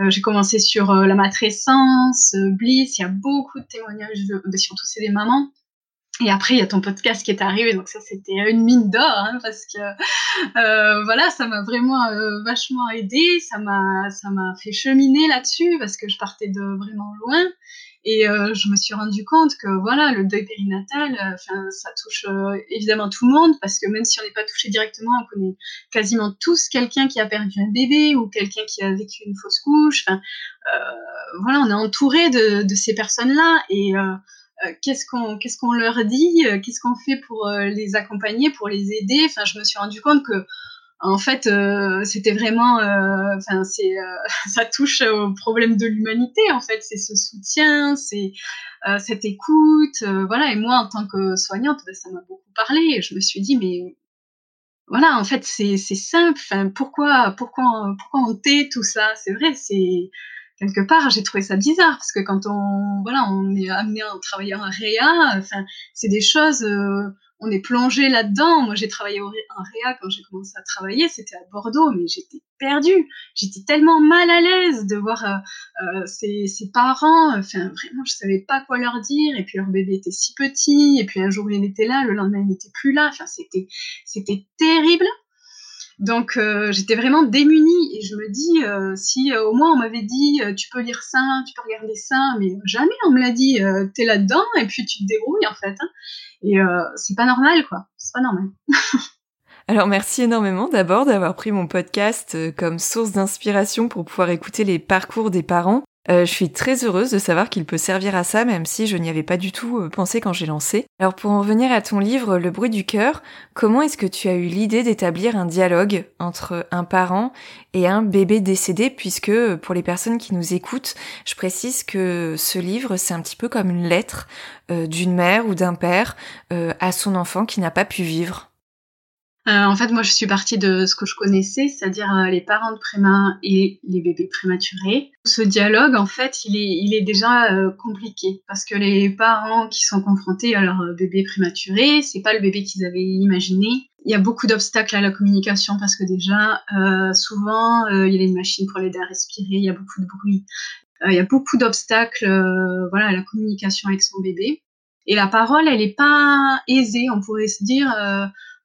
Euh, 0.00 0.10
j'ai 0.10 0.20
commencé 0.20 0.58
sur 0.58 0.90
euh, 0.90 1.06
la 1.06 1.14
matrescence, 1.14 2.34
Bliss, 2.52 2.98
il 2.98 3.02
y 3.02 3.04
a 3.04 3.08
beaucoup 3.08 3.60
de 3.60 3.66
témoignages, 3.66 4.26
de, 4.26 4.56
surtout 4.56 4.84
c'est 4.84 5.00
des 5.00 5.08
mamans. 5.08 5.50
Et 6.24 6.30
après, 6.30 6.54
il 6.54 6.58
y 6.58 6.62
a 6.62 6.66
ton 6.66 6.80
podcast 6.80 7.24
qui 7.24 7.30
est 7.30 7.42
arrivé, 7.42 7.74
donc 7.74 7.88
ça, 7.88 8.00
c'était 8.00 8.32
une 8.50 8.64
mine 8.64 8.88
d'or, 8.90 9.04
hein, 9.04 9.38
parce 9.42 9.64
que 9.66 9.80
euh, 9.80 11.04
voilà, 11.04 11.28
ça 11.28 11.46
m'a 11.46 11.62
vraiment 11.62 12.06
vachement 12.42 12.88
aidé, 12.90 13.38
ça 13.40 13.58
m'a, 13.58 14.08
ça 14.10 14.30
m'a 14.30 14.54
fait 14.62 14.72
cheminer 14.72 15.28
là-dessus, 15.28 15.76
parce 15.78 15.98
que 15.98 16.08
je 16.08 16.16
partais 16.16 16.48
de 16.48 16.78
vraiment 16.78 17.12
loin. 17.26 17.44
Et 18.08 18.28
euh, 18.28 18.54
je 18.54 18.68
me 18.68 18.76
suis 18.76 18.94
rendu 18.94 19.24
compte 19.24 19.56
que 19.60 19.80
voilà, 19.80 20.12
le 20.12 20.24
deuil 20.24 20.44
périnatal, 20.44 21.12
euh, 21.12 21.70
ça 21.70 21.90
touche 22.00 22.24
euh, 22.28 22.56
évidemment 22.70 23.08
tout 23.08 23.26
le 23.26 23.32
monde 23.32 23.54
parce 23.60 23.80
que 23.80 23.90
même 23.90 24.04
si 24.04 24.20
on 24.20 24.22
n'est 24.22 24.30
pas 24.30 24.44
touché 24.44 24.68
directement, 24.68 25.10
on 25.20 25.26
connaît 25.26 25.56
quasiment 25.90 26.32
tous 26.40 26.68
quelqu'un 26.68 27.08
qui 27.08 27.18
a 27.18 27.26
perdu 27.26 27.58
un 27.58 27.72
bébé 27.72 28.14
ou 28.14 28.28
quelqu'un 28.28 28.62
qui 28.68 28.84
a 28.84 28.92
vécu 28.92 29.24
une 29.26 29.34
fausse 29.34 29.58
couche. 29.58 30.04
Enfin, 30.06 30.20
voilà, 31.42 31.58
on 31.58 31.68
est 31.68 31.72
entouré 31.72 32.30
de, 32.30 32.62
de 32.62 32.74
ces 32.76 32.94
personnes-là 32.94 33.64
et 33.70 33.92
qu'est-ce 34.82 35.04
qu'on 35.06 35.38
qu'est-ce 35.38 35.58
qu'on 35.58 35.72
leur 35.72 36.04
dit, 36.04 36.44
qu'est-ce 36.62 36.80
qu'on 36.80 36.94
fait 36.94 37.20
pour 37.26 37.48
les 37.48 37.94
accompagner, 37.96 38.50
pour 38.50 38.68
les 38.68 38.92
aider? 38.92 39.20
Enfin, 39.26 39.44
je 39.44 39.58
me 39.58 39.64
suis 39.64 39.78
rendu 39.78 40.00
compte 40.00 40.24
que 40.24 40.46
en 41.00 41.18
fait, 41.18 41.46
euh, 41.46 42.04
c'était 42.04 42.32
vraiment, 42.32 42.78
euh, 42.78 43.36
enfin, 43.36 43.64
c'est, 43.64 43.98
euh, 43.98 44.16
ça 44.48 44.64
touche 44.64 45.02
au 45.02 45.34
problème 45.34 45.76
de 45.76 45.86
l'humanité. 45.86 46.40
En 46.52 46.60
fait, 46.60 46.80
c'est 46.82 46.96
ce 46.96 47.14
soutien, 47.14 47.96
c'est 47.96 48.32
cette 48.98 49.24
écoute, 49.24 50.02
voilà. 50.28 50.52
Et 50.52 50.56
moi, 50.56 50.76
en 50.76 50.88
tant 50.88 51.06
que 51.08 51.34
soignante, 51.36 51.80
ben, 51.86 51.94
ça 51.94 52.08
m'a 52.10 52.20
beaucoup 52.28 52.50
parlé. 52.54 53.02
Je 53.02 53.14
me 53.14 53.20
suis 53.20 53.40
dit, 53.40 53.56
mais 53.56 53.96
voilà, 54.86 55.18
en 55.18 55.24
fait, 55.24 55.44
c'est, 55.44 55.76
c'est 55.76 55.96
simple. 55.96 56.38
Enfin, 56.38 56.70
pourquoi, 56.70 57.34
pourquoi, 57.36 57.94
pourquoi 57.98 58.20
on 58.28 58.36
tait 58.36 58.68
tout 58.72 58.84
ça? 58.84 59.12
C'est 59.16 59.32
vrai, 59.34 59.54
c'est 59.54 60.10
quelque 60.58 60.86
part, 60.86 61.10
j'ai 61.10 61.22
trouvé 61.22 61.42
ça 61.42 61.56
bizarre 61.56 61.96
parce 61.98 62.12
que 62.12 62.20
quand 62.20 62.46
on, 62.46 63.02
voilà, 63.02 63.26
on 63.30 63.54
est 63.54 63.68
amené 63.68 64.02
à 64.02 64.12
travailler 64.22 64.54
en 64.54 64.68
réa, 64.70 65.34
enfin, 65.36 65.64
c'est 65.94 66.08
des 66.08 66.20
choses 66.20 66.64
on 67.40 67.50
est 67.50 67.60
plongé 67.60 68.08
là-dedans. 68.08 68.62
Moi, 68.62 68.74
j'ai 68.74 68.88
travaillé 68.88 69.20
en 69.20 69.28
réa 69.28 69.98
quand 70.00 70.08
j'ai 70.08 70.22
commencé 70.30 70.52
à 70.56 70.62
travailler, 70.62 71.08
c'était 71.08 71.36
à 71.36 71.40
Bordeaux, 71.52 71.90
mais 71.92 72.06
j'étais 72.06 72.42
perdue. 72.58 73.08
J'étais 73.34 73.60
tellement 73.66 74.00
mal 74.00 74.30
à 74.30 74.40
l'aise 74.40 74.86
de 74.86 74.96
voir 74.96 75.24
euh, 75.24 76.00
euh 76.00 76.06
ses, 76.06 76.70
parents. 76.72 77.36
Enfin, 77.36 77.58
vraiment, 77.58 78.04
je 78.06 78.12
savais 78.12 78.44
pas 78.46 78.64
quoi 78.66 78.78
leur 78.78 79.00
dire. 79.00 79.36
Et 79.38 79.44
puis 79.44 79.58
leur 79.58 79.66
bébé 79.66 79.96
était 79.96 80.10
si 80.10 80.34
petit. 80.34 80.98
Et 81.00 81.04
puis 81.04 81.20
un 81.20 81.30
jour, 81.30 81.50
il 81.50 81.64
était 81.64 81.86
là, 81.86 82.04
le 82.06 82.14
lendemain, 82.14 82.40
il 82.40 82.48
n'était 82.48 82.70
plus 82.72 82.92
là. 82.92 83.08
Enfin, 83.12 83.26
c'était, 83.26 83.68
c'était 84.04 84.46
terrible. 84.56 85.06
Donc 85.98 86.36
euh, 86.36 86.72
j'étais 86.72 86.94
vraiment 86.94 87.22
démunie 87.22 87.96
et 87.96 88.02
je 88.02 88.16
me 88.16 88.30
dis 88.30 88.64
euh, 88.64 88.94
si 88.96 89.32
euh, 89.32 89.48
au 89.48 89.54
moins 89.54 89.72
on 89.72 89.76
m'avait 89.76 90.02
dit 90.02 90.42
tu 90.56 90.68
peux 90.70 90.80
lire 90.80 91.02
ça, 91.02 91.18
tu 91.46 91.54
peux 91.54 91.62
regarder 91.62 91.94
ça, 91.94 92.34
mais 92.38 92.48
jamais 92.66 92.92
on 93.06 93.12
me 93.12 93.20
l'a 93.20 93.32
dit 93.32 93.60
t'es 93.94 94.04
là-dedans 94.04 94.44
et 94.58 94.66
puis 94.66 94.84
tu 94.84 94.98
te 94.98 95.04
débrouilles 95.06 95.46
en 95.46 95.54
fait. 95.54 95.74
Hein. 95.80 95.88
Et 96.42 96.54
c'est 96.96 97.16
pas 97.16 97.24
normal 97.24 97.64
quoi, 97.68 97.86
c'est 97.96 98.12
pas 98.12 98.20
normal. 98.20 98.44
Alors 99.68 99.88
merci 99.88 100.22
énormément 100.22 100.68
d'abord 100.68 101.06
d'avoir 101.06 101.34
pris 101.34 101.50
mon 101.50 101.66
podcast 101.66 102.36
comme 102.56 102.78
source 102.78 103.12
d'inspiration 103.12 103.88
pour 103.88 104.04
pouvoir 104.04 104.30
écouter 104.30 104.64
les 104.64 104.78
parcours 104.78 105.30
des 105.30 105.42
parents. 105.42 105.82
Euh, 106.08 106.24
je 106.24 106.30
suis 106.32 106.50
très 106.50 106.84
heureuse 106.84 107.10
de 107.10 107.18
savoir 107.18 107.50
qu'il 107.50 107.64
peut 107.64 107.78
servir 107.78 108.14
à 108.14 108.24
ça, 108.24 108.44
même 108.44 108.66
si 108.66 108.86
je 108.86 108.96
n'y 108.96 109.10
avais 109.10 109.22
pas 109.22 109.36
du 109.36 109.50
tout 109.52 109.78
euh, 109.78 109.88
pensé 109.88 110.20
quand 110.20 110.32
j'ai 110.32 110.46
lancé. 110.46 110.86
Alors 110.98 111.14
pour 111.14 111.30
en 111.30 111.40
revenir 111.40 111.72
à 111.72 111.82
ton 111.82 111.98
livre 111.98 112.38
Le 112.38 112.50
bruit 112.50 112.70
du 112.70 112.84
cœur, 112.84 113.22
comment 113.54 113.82
est-ce 113.82 113.96
que 113.96 114.06
tu 114.06 114.28
as 114.28 114.34
eu 114.34 114.46
l'idée 114.46 114.82
d'établir 114.82 115.36
un 115.36 115.46
dialogue 115.46 116.04
entre 116.18 116.66
un 116.70 116.84
parent 116.84 117.32
et 117.72 117.88
un 117.88 118.02
bébé 118.02 118.40
décédé, 118.40 118.90
puisque 118.90 119.56
pour 119.56 119.74
les 119.74 119.82
personnes 119.82 120.18
qui 120.18 120.34
nous 120.34 120.54
écoutent, 120.54 120.94
je 121.24 121.34
précise 121.34 121.82
que 121.82 122.36
ce 122.38 122.58
livre, 122.58 122.96
c'est 122.96 123.14
un 123.14 123.20
petit 123.20 123.36
peu 123.36 123.48
comme 123.48 123.70
une 123.70 123.88
lettre 123.88 124.28
euh, 124.70 124.86
d'une 124.86 125.14
mère 125.14 125.46
ou 125.46 125.54
d'un 125.54 125.74
père 125.74 126.16
à 126.50 126.92
son 126.92 127.16
enfant 127.16 127.44
qui 127.44 127.60
n'a 127.60 127.70
pas 127.70 127.84
pu 127.84 128.02
vivre. 128.02 128.50
Euh, 129.48 129.64
en 129.64 129.76
fait, 129.76 129.92
moi, 129.92 130.02
je 130.02 130.10
suis 130.10 130.26
partie 130.26 130.58
de 130.58 130.86
ce 130.86 130.96
que 130.96 131.06
je 131.06 131.14
connaissais, 131.14 131.68
c'est-à-dire 131.68 132.12
euh, 132.12 132.30
les 132.30 132.40
parents 132.40 132.72
de 132.72 132.78
préma 132.78 133.38
et 133.44 133.78
les 133.88 134.00
bébés 134.00 134.28
prématurés. 134.28 135.12
Ce 135.24 135.40
dialogue, 135.40 135.94
en 135.94 136.06
fait, 136.06 136.44
il 136.44 136.92
est, 136.92 137.02
déjà 137.02 137.52
euh, 137.52 137.70
compliqué 137.70 138.42
parce 138.48 138.64
que 138.64 138.74
les 138.74 139.08
parents 139.08 139.68
qui 139.68 139.84
sont 139.84 140.02
confrontés 140.02 140.56
à 140.56 140.62
leur 140.62 140.78
bébé 140.98 141.22
prématuré, 141.22 142.02
c'est 142.02 142.22
pas 142.22 142.32
le 142.32 142.40
bébé 142.40 142.64
qu'ils 142.64 142.84
avaient 142.84 143.04
imaginé. 143.04 143.68
Il 144.04 144.10
y 144.10 144.14
a 144.14 144.18
beaucoup 144.18 144.48
d'obstacles 144.48 144.96
à 144.96 145.00
la 145.00 145.12
communication 145.12 145.74
parce 145.78 145.94
que 145.94 146.04
déjà, 146.04 146.62
souvent, 147.12 147.86
il 147.88 148.14
y 148.14 148.18
a 148.18 148.22
une 148.22 148.34
machine 148.34 148.66
pour 148.70 148.80
l'aider 148.80 148.98
à 148.98 149.06
respirer, 149.06 149.56
il 149.56 149.64
y 149.64 149.68
a 149.68 149.72
beaucoup 149.72 150.00
de 150.00 150.06
bruit, 150.06 150.44
il 151.06 151.14
y 151.14 151.18
a 151.18 151.24
beaucoup 151.24 151.56
d'obstacles, 151.56 152.26
voilà, 152.90 153.08
à 153.08 153.12
la 153.12 153.22
communication 153.22 153.88
avec 153.88 154.02
son 154.02 154.20
bébé. 154.20 154.62
Et 155.06 155.16
la 155.16 155.26
parole, 155.26 155.66
elle 155.66 155.80
est 155.80 155.96
pas 155.96 156.62
aisée. 156.68 157.06
On 157.12 157.20
pourrait 157.20 157.48
se 157.48 157.64
dire 157.64 157.92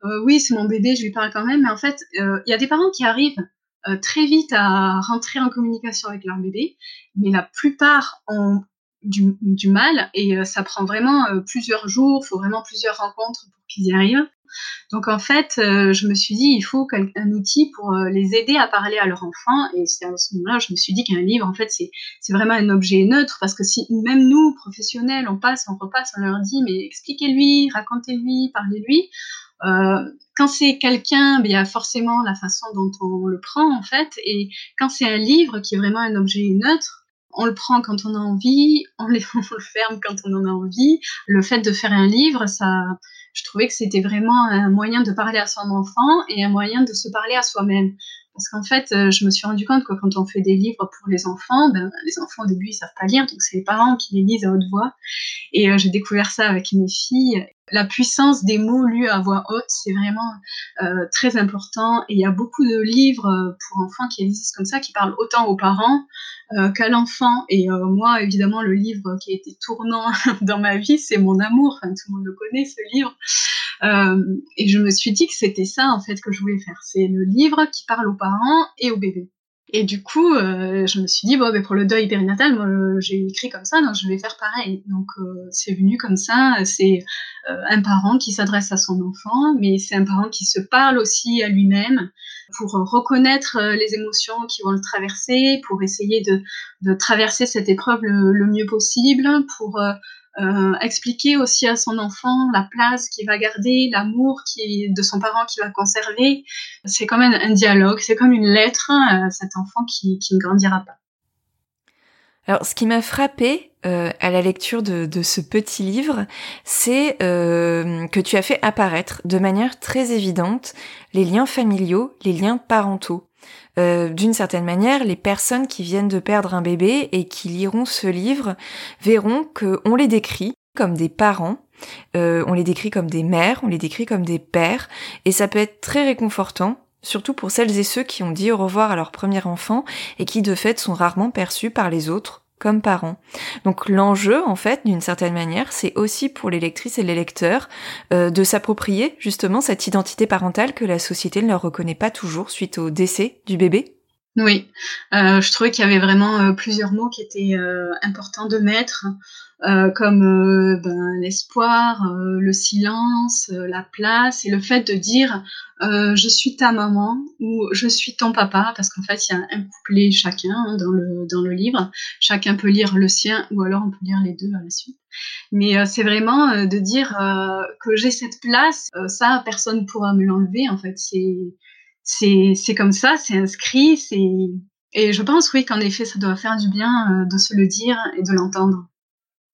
euh, 0.04 0.24
oui, 0.24 0.40
c'est 0.40 0.54
mon 0.56 0.66
bébé, 0.66 0.96
je 0.96 1.04
lui 1.04 1.12
parle 1.12 1.32
quand 1.32 1.46
même. 1.46 1.62
Mais 1.64 1.70
en 1.70 1.78
fait, 1.78 2.00
euh, 2.20 2.40
il 2.46 2.52
y 2.52 2.54
a 2.54 2.58
des 2.58 2.68
parents 2.68 2.90
qui 2.92 3.06
arrivent 3.06 3.38
euh, 3.88 3.98
très 3.98 4.26
vite 4.26 4.52
à 4.54 5.00
rentrer 5.02 5.40
en 5.40 5.50
communication 5.50 6.10
avec 6.10 6.24
leur 6.26 6.38
bébé, 6.38 6.78
mais 7.16 7.32
la 7.32 7.44
plupart 7.54 8.22
ont 8.28 8.62
du, 9.04 9.36
mal 9.68 10.12
et 10.14 10.46
ça 10.46 10.62
prend 10.62 10.86
vraiment 10.86 11.26
plusieurs 11.48 11.88
jours, 11.88 12.22
il 12.24 12.28
faut 12.28 12.38
vraiment 12.38 12.62
plusieurs 12.62 12.98
rencontres 12.98 13.48
pour 13.52 13.66
qu'ils 13.68 13.88
y 13.88 13.94
arrivent. 13.94 14.28
Donc 14.92 15.08
en 15.08 15.20
fait, 15.20 15.54
euh, 15.58 15.94
je 15.94 16.08
me 16.08 16.14
suis 16.14 16.36
dit, 16.36 16.56
il 16.58 16.62
faut 16.62 16.88
un 17.16 17.32
outil 17.32 17.72
pour 17.76 17.94
euh, 17.94 18.10
les 18.10 18.36
aider 18.36 18.58
à 18.58 18.68
parler 18.68 18.98
à 18.98 19.06
leur 19.06 19.24
enfant. 19.24 19.72
Et 19.78 19.86
c'est 19.86 20.06
à 20.06 20.18
ce 20.18 20.36
moment-là, 20.36 20.60
je 20.60 20.74
me 20.74 20.76
suis 20.76 20.94
dit 20.94 21.04
qu'un 21.04 21.22
livre, 21.22 21.48
en 21.48 21.54
fait, 21.54 21.70
c'est 21.70 22.34
vraiment 22.34 22.54
un 22.54 22.70
objet 22.70 23.04
neutre 23.06 23.38
parce 23.40 23.54
que 23.54 23.64
si 23.64 23.88
même 23.90 24.28
nous, 24.28 24.56
professionnels, 24.56 25.28
on 25.30 25.38
passe, 25.38 25.66
on 25.70 25.78
repasse, 25.78 26.12
on 26.18 26.22
leur 26.22 26.40
dit, 26.42 26.62
mais 26.64 26.86
expliquez-lui, 26.86 27.70
racontez-lui, 27.74 28.52
parlez-lui. 28.54 29.10
Euh, 29.66 30.00
quand 30.36 30.48
c'est 30.48 30.78
quelqu'un, 30.78 31.40
ben, 31.40 31.46
il 31.46 31.52
y 31.52 31.56
a 31.56 31.66
forcément 31.66 32.24
la 32.24 32.36
façon 32.36 32.66
dont 32.74 32.92
on 33.02 33.28
le 33.28 33.40
prend 33.40 33.78
en 33.78 33.84
fait. 33.84 34.10
Et 34.26 34.50
quand 34.80 34.90
c'est 34.90 35.06
un 35.06 35.18
livre 35.18 35.60
qui 35.60 35.76
est 35.76 35.78
vraiment 35.78 36.00
un 36.00 36.16
objet 36.16 36.50
neutre, 36.54 37.06
on 37.34 37.46
le 37.46 37.54
prend 37.54 37.82
quand 37.82 38.06
on 38.06 38.16
a 38.16 38.20
envie, 38.20 38.84
on, 39.00 39.08
le 39.08 39.20
ferme 39.74 40.00
quand 40.02 40.16
on 40.26 40.34
en 40.34 40.46
a 40.46 40.50
envie. 40.50 41.00
Le 41.28 41.42
fait 41.42 41.60
de 41.60 41.72
faire 41.72 41.94
un 41.94 42.08
livre, 42.08 42.48
ça, 42.48 42.68
je 43.34 43.44
trouvais 43.44 43.68
que 43.68 43.74
c'était 43.74 44.02
vraiment 44.02 44.48
un 44.50 44.70
moyen 44.70 45.02
de 45.02 45.12
parler 45.12 45.40
à 45.40 45.48
son 45.48 45.70
enfant 45.70 46.26
et 46.30 46.44
un 46.44 46.50
moyen 46.50 46.84
de 46.84 46.94
se 46.94 47.10
parler 47.10 47.36
à 47.36 47.42
soi-même. 47.42 47.96
Parce 48.34 48.48
qu'en 48.50 48.64
fait, 48.64 48.92
euh, 48.94 49.12
je 49.12 49.26
me 49.26 49.30
suis 49.30 49.46
rendu 49.46 49.66
compte 49.66 49.84
que 49.84 49.94
quand 49.94 50.16
on 50.16 50.26
fait 50.26 50.42
des 50.42 50.56
livres 50.56 50.90
pour 50.90 51.10
les 51.10 51.28
enfants, 51.28 51.70
ben, 51.74 51.92
les 52.06 52.20
enfants 52.20 52.44
au 52.44 52.48
début 52.48 52.68
ils 52.70 52.74
savent 52.74 52.94
pas 53.00 53.06
lire, 53.06 53.26
donc 53.26 53.42
c'est 53.42 53.58
les 53.58 53.64
parents 53.64 53.98
qui 53.98 54.16
les 54.16 54.24
lisent 54.24 54.46
à 54.46 54.52
haute 54.52 54.64
voix. 54.72 54.94
Et 55.52 55.70
euh, 55.70 55.78
j'ai 55.78 55.90
découvert 55.90 56.32
ça 56.32 56.48
avec 56.48 56.72
mes 56.72 56.88
filles. 56.88 57.46
La 57.74 57.86
puissance 57.86 58.44
des 58.44 58.58
mots 58.58 58.86
lus 58.86 59.08
à 59.08 59.20
voix 59.20 59.44
haute, 59.50 59.66
c'est 59.68 59.92
vraiment 59.94 60.32
euh, 60.82 61.06
très 61.12 61.38
important. 61.38 62.04
Et 62.10 62.16
il 62.16 62.20
y 62.20 62.26
a 62.26 62.32
beaucoup 62.32 62.66
de 62.66 62.82
livres 62.82 63.56
pour 63.60 63.86
enfants 63.86 64.08
qui 64.10 64.24
existent 64.24 64.58
comme 64.58 64.66
ça, 64.66 64.80
qui 64.80 64.92
parlent 64.92 65.16
autant 65.18 65.46
aux 65.48 65.56
parents 65.56 66.06
qu'à 66.76 66.90
l'enfant. 66.90 67.46
Et 67.48 67.70
moi, 67.70 68.22
évidemment, 68.22 68.62
le 68.62 68.74
livre 68.74 69.18
qui 69.24 69.32
a 69.32 69.36
été 69.36 69.58
tournant 69.66 70.12
dans 70.42 70.60
ma 70.60 70.76
vie, 70.76 70.98
c'est 70.98 71.18
Mon 71.18 71.40
amour. 71.40 71.80
Enfin, 71.82 71.94
tout 71.94 72.12
le 72.12 72.16
monde 72.16 72.26
le 72.26 72.34
connaît, 72.34 72.66
ce 72.66 72.76
livre. 72.94 73.16
Euh, 73.84 74.22
et 74.58 74.68
je 74.68 74.80
me 74.80 74.92
suis 74.92 75.12
dit 75.12 75.28
que 75.28 75.34
c'était 75.34 75.66
ça 75.66 75.88
en 75.88 76.00
fait 76.00 76.20
que 76.22 76.32
je 76.32 76.42
voulais 76.42 76.60
faire. 76.60 76.80
C'est 76.84 77.08
le 77.08 77.24
livre 77.24 77.66
qui 77.72 77.84
parle 77.88 78.08
aux 78.08 78.16
parents 78.16 78.66
et 78.78 78.92
aux 78.92 78.98
bébés. 78.98 79.30
Et 79.74 79.86
du 79.86 80.04
coup, 80.04 80.36
euh, 80.36 80.86
je 80.86 81.00
me 81.00 81.08
suis 81.08 81.30
dit, 81.30 81.38
bon, 81.38 81.50
ben 81.50 81.64
pour 81.64 81.76
le 81.76 81.86
deuil 81.86 82.10
périnatal, 82.10 82.56
moi, 82.56 82.68
j'ai 83.00 83.26
écrit 83.26 83.50
comme 83.50 83.64
ça, 83.64 83.82
donc 83.82 83.96
je 83.96 84.06
vais 84.10 84.18
faire 84.18 84.36
pareil. 84.38 84.84
Donc, 84.88 85.08
euh, 85.18 85.48
c'est 85.50 85.74
venu 85.74 85.96
comme 85.98 86.18
ça. 86.18 86.58
C'est 86.66 87.06
un 87.48 87.82
parent 87.82 88.18
qui 88.18 88.34
s'adresse 88.34 88.72
à 88.74 88.78
son 88.78 89.00
enfant, 89.02 89.56
mais 89.60 89.78
c'est 89.78 89.96
un 89.96 90.04
parent 90.04 90.30
qui 90.30 90.44
se 90.44 90.60
parle 90.60 90.98
aussi 90.98 91.42
à 91.42 91.48
lui-même 91.48 92.12
pour 92.58 92.72
reconnaître 92.74 93.58
les 93.62 93.96
émotions 93.96 94.46
qui 94.50 94.62
vont 94.62 94.72
le 94.72 94.82
traverser, 94.82 95.62
pour 95.66 95.82
essayer 95.82 96.22
de, 96.22 96.94
traverser 96.96 97.46
cette 97.46 97.70
épreuve 97.70 98.02
le, 98.02 98.34
le 98.34 98.46
mieux 98.48 98.66
possible, 98.66 99.26
pour 99.58 99.80
euh, 100.40 100.74
expliquer 100.82 101.36
aussi 101.36 101.68
à 101.68 101.76
son 101.76 101.98
enfant 101.98 102.50
la 102.54 102.68
place 102.72 103.10
qu'il 103.10 103.26
va 103.26 103.38
garder, 103.38 103.90
l'amour 103.92 104.42
de 104.58 105.02
son 105.02 105.20
parent 105.20 105.46
qu'il 105.46 105.62
va 105.62 105.70
conserver. 105.70 106.46
C'est 106.86 107.06
comme 107.06 107.22
un, 107.22 107.54
dialogue, 107.54 108.00
c'est 108.00 108.16
comme 108.16 108.32
une 108.32 108.48
lettre 108.48 108.92
à 109.10 109.30
cet 109.30 109.52
enfant 109.58 109.84
qui, 109.86 110.20
qui 110.20 110.36
ne 110.36 110.40
grandira 110.40 110.84
pas. 110.86 110.96
Alors, 112.48 112.66
ce 112.66 112.74
qui 112.74 112.86
m'a 112.86 113.02
frappé 113.02 113.72
euh, 113.86 114.12
à 114.20 114.32
la 114.32 114.42
lecture 114.42 114.84
de, 114.84 115.06
de, 115.06 115.22
ce 115.22 115.42
petit 115.42 115.84
livre, 115.84 116.26
c'est 116.64 117.22
euh, 117.22 118.08
que 118.08 118.20
tu 118.20 118.36
as 118.36 118.42
fait 118.42 118.60
apparaître 118.62 119.22
de 119.26 119.38
manière 119.38 119.80
très 119.80 120.12
évidente 120.12 120.74
les 121.14 121.26
liens 121.26 121.46
familiaux, 121.46 122.16
les 122.24 122.34
liens 122.34 122.58
parentaux. 122.58 123.28
Euh, 123.80 124.10
d'une 124.10 124.34
certaine 124.34 124.66
manière, 124.66 125.04
les 125.04 125.16
personnes 125.16 125.68
qui 125.68 125.84
viennent 125.84 126.08
de 126.08 126.20
perdre 126.20 126.54
un 126.54 126.62
bébé 126.62 127.10
et 127.12 127.26
qui 127.26 127.50
liront 127.50 127.86
ce 127.86 128.08
livre 128.08 128.56
verront 129.02 129.46
qu'on 129.54 129.96
les 129.96 130.08
décrit 130.08 130.54
comme 130.76 130.96
des 130.96 131.10
parents, 131.10 131.58
euh, 132.16 132.44
on 132.48 132.54
les 132.54 132.64
décrit 132.64 132.92
comme 132.92 133.10
des 133.10 133.24
mères, 133.24 133.62
on 133.64 133.68
les 133.68 133.78
décrit 133.78 134.06
comme 134.06 134.26
des 134.26 134.40
pères, 134.40 134.90
et 135.26 135.32
ça 135.32 135.48
peut 135.48 135.60
être 135.60 135.82
très 135.82 136.06
réconfortant, 136.06 136.80
surtout 137.02 137.34
pour 137.34 137.52
celles 137.52 137.78
et 137.78 137.84
ceux 137.84 138.04
qui 138.04 138.24
ont 138.24 138.32
dit 138.32 138.52
au 138.52 138.58
revoir 138.58 138.92
à 138.92 138.96
leur 138.96 139.12
premier 139.12 139.46
enfant 139.46 139.86
et 140.20 140.26
qui 140.26 140.42
de 140.42 140.56
fait 140.56 140.80
sont 140.80 140.94
rarement 140.94 141.32
perçus 141.32 141.72
par 141.72 141.90
les 141.90 142.10
autres 142.10 142.41
comme 142.62 142.82
parents. 142.82 143.18
Donc 143.66 143.90
l'enjeu, 143.90 144.42
en 144.46 144.56
fait, 144.56 144.82
d'une 144.86 145.02
certaine 145.02 145.34
manière, 145.34 145.74
c'est 145.74 145.94
aussi 145.98 146.30
pour 146.30 146.50
les 146.50 146.60
lectrices 146.60 147.00
et 147.00 147.04
les 147.04 147.16
lecteurs 147.16 147.68
euh, 148.14 148.30
de 148.30 148.44
s'approprier 148.44 149.16
justement 149.20 149.60
cette 149.62 149.88
identité 149.88 150.28
parentale 150.28 150.74
que 150.74 150.86
la 150.86 151.00
société 151.00 151.42
ne 151.42 151.48
leur 151.48 151.64
reconnaît 151.64 151.96
pas 151.96 152.12
toujours 152.12 152.52
suite 152.52 152.78
au 152.78 152.92
décès 152.92 153.42
du 153.48 153.58
bébé. 153.58 154.01
Oui, 154.38 154.70
euh, 155.14 155.42
je 155.42 155.52
trouvais 155.52 155.72
qu'il 155.72 155.84
y 155.84 155.88
avait 155.88 156.00
vraiment 156.00 156.40
euh, 156.40 156.54
plusieurs 156.54 156.94
mots 156.94 157.10
qui 157.10 157.22
étaient 157.22 157.56
importants 158.02 158.48
de 158.48 158.58
mettre. 158.60 159.06
Euh, 159.64 159.92
comme 159.92 160.24
euh, 160.24 160.78
ben, 160.78 161.20
l'espoir, 161.22 162.04
euh, 162.12 162.40
le 162.40 162.52
silence, 162.52 163.52
la 163.52 163.84
place 163.92 164.44
et 164.44 164.50
le 164.50 164.60
fait 164.60 164.88
de 164.88 164.94
dire 164.94 165.44
je 165.84 166.28
suis 166.30 166.56
ta 166.56 166.72
maman 166.72 167.18
ou 167.40 167.68
je 167.72 167.88
suis 167.88 168.16
ton 168.16 168.32
papa 168.34 168.72
parce 168.76 168.90
qu'en 168.90 169.02
fait 169.02 169.28
il 169.28 169.34
y 169.34 169.36
a 169.36 169.40
un 169.52 169.64
couplet 169.64 170.12
chacun 170.12 170.54
hein, 170.56 170.78
dans 170.78 170.92
le 170.92 171.26
dans 171.30 171.42
le 171.42 171.52
livre. 171.54 171.92
Chacun 172.20 172.56
peut 172.56 172.70
lire 172.70 172.96
le 172.96 173.08
sien 173.08 173.48
ou 173.52 173.64
alors 173.64 173.84
on 173.86 173.90
peut 173.90 173.98
lire 174.04 174.20
les 174.24 174.34
deux 174.34 174.52
à 174.56 174.64
la 174.64 174.70
suite. 174.70 174.98
Mais 175.52 175.84
c'est 175.88 176.04
vraiment 176.04 176.66
de 176.66 176.78
dire 176.78 177.18
que 177.84 177.96
j'ai 177.96 178.12
cette 178.12 178.40
place, 178.42 178.90
ça 179.08 179.42
personne 179.44 179.88
pourra 179.88 180.14
me 180.14 180.24
l'enlever 180.24 180.70
en 180.70 180.78
fait. 180.78 180.98
C'est 180.98 181.38
c'est 182.56 182.76
comme 182.76 182.92
ça, 182.92 183.16
c'est 183.18 183.38
inscrit, 183.38 183.98
c'est 183.98 184.20
et 184.94 185.14
je 185.14 185.24
pense 185.24 185.54
oui 185.54 185.64
qu'en 185.64 185.80
effet 185.80 186.04
ça 186.04 186.20
doit 186.20 186.36
faire 186.36 186.58
du 186.58 186.70
bien 186.70 187.26
de 187.30 187.38
se 187.38 187.56
le 187.56 187.66
dire 187.66 187.98
et 188.18 188.24
de 188.24 188.34
l'entendre. 188.34 188.88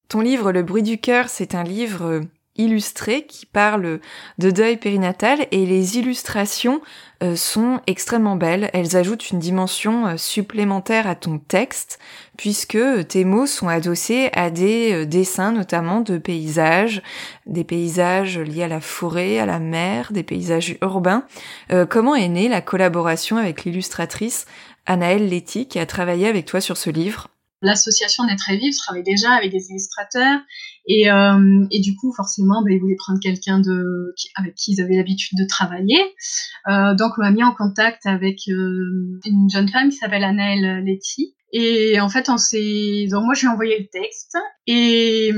Ton 0.08 0.20
livre 0.20 0.52
Le 0.52 0.62
bruit 0.62 0.82
du 0.82 0.98
cœur, 0.98 1.28
c'est 1.28 1.54
un 1.54 1.62
livre 1.62 2.22
euh, 2.58 2.62
illustré 2.62 3.26
qui 3.26 3.46
parle 3.46 4.00
de 4.38 4.50
deuil 4.50 4.76
périnatal 4.76 5.46
et 5.50 5.66
les 5.66 5.98
illustrations 5.98 6.80
euh, 7.22 7.36
sont 7.36 7.80
extrêmement 7.86 8.36
belles. 8.36 8.70
Elles 8.72 8.96
ajoutent 8.96 9.30
une 9.30 9.38
dimension 9.38 10.06
euh, 10.06 10.16
supplémentaire 10.16 11.06
à 11.06 11.14
ton 11.14 11.38
texte 11.38 11.98
puisque 12.36 12.78
tes 13.08 13.24
mots 13.24 13.46
sont 13.46 13.68
adossés 13.68 14.30
à 14.32 14.50
des 14.50 15.06
dessins 15.06 15.52
notamment 15.52 16.00
de 16.00 16.18
paysages, 16.18 17.02
des 17.46 17.64
paysages 17.64 18.38
liés 18.38 18.64
à 18.64 18.68
la 18.68 18.80
forêt, 18.80 19.38
à 19.38 19.46
la 19.46 19.58
mer, 19.58 20.12
des 20.12 20.22
paysages 20.22 20.76
urbains. 20.82 21.24
comment 21.88 22.14
est 22.14 22.28
née 22.28 22.48
la 22.48 22.60
collaboration 22.60 23.38
avec 23.38 23.64
l'illustratrice 23.64 24.46
Anaëlle 24.86 25.28
Letty 25.28 25.66
qui 25.66 25.80
a 25.80 25.86
travaillé 25.86 26.28
avec 26.28 26.46
toi 26.46 26.60
sur 26.60 26.76
ce 26.76 26.90
livre? 26.90 27.28
L'association 27.60 28.24
Des 28.24 28.36
Très 28.36 28.56
Vives 28.56 28.76
travaille 28.76 29.02
déjà 29.02 29.32
avec 29.32 29.50
des 29.50 29.70
illustrateurs 29.70 30.40
et, 30.86 31.10
euh, 31.10 31.66
et 31.70 31.80
du 31.80 31.96
coup, 31.96 32.12
forcément, 32.14 32.62
ben, 32.62 32.72
ils 32.72 32.80
voulaient 32.80 32.96
prendre 32.96 33.18
quelqu'un 33.20 33.60
avec 34.36 34.54
qui 34.54 34.72
ils 34.72 34.80
avaient 34.80 34.96
l'habitude 34.96 35.38
de 35.38 35.46
travailler. 35.46 36.00
Euh, 36.68 36.94
donc, 36.94 37.12
on 37.18 37.22
m'a 37.22 37.30
mis 37.30 37.42
en 37.42 37.52
contact 37.52 38.06
avec 38.06 38.38
euh, 38.48 39.20
une 39.26 39.50
jeune 39.52 39.68
femme 39.68 39.90
qui 39.90 39.96
s'appelle 39.96 40.24
Anaëlle 40.24 40.84
Letty. 40.84 41.34
Et 41.52 41.98
en 41.98 42.10
fait, 42.10 42.28
on 42.28 42.36
s'est, 42.36 43.06
donc 43.10 43.24
moi, 43.24 43.32
je 43.32 43.40
lui 43.40 43.46
ai 43.46 43.50
envoyé 43.50 43.78
le 43.78 43.86
texte 43.86 44.36
et, 44.66 45.32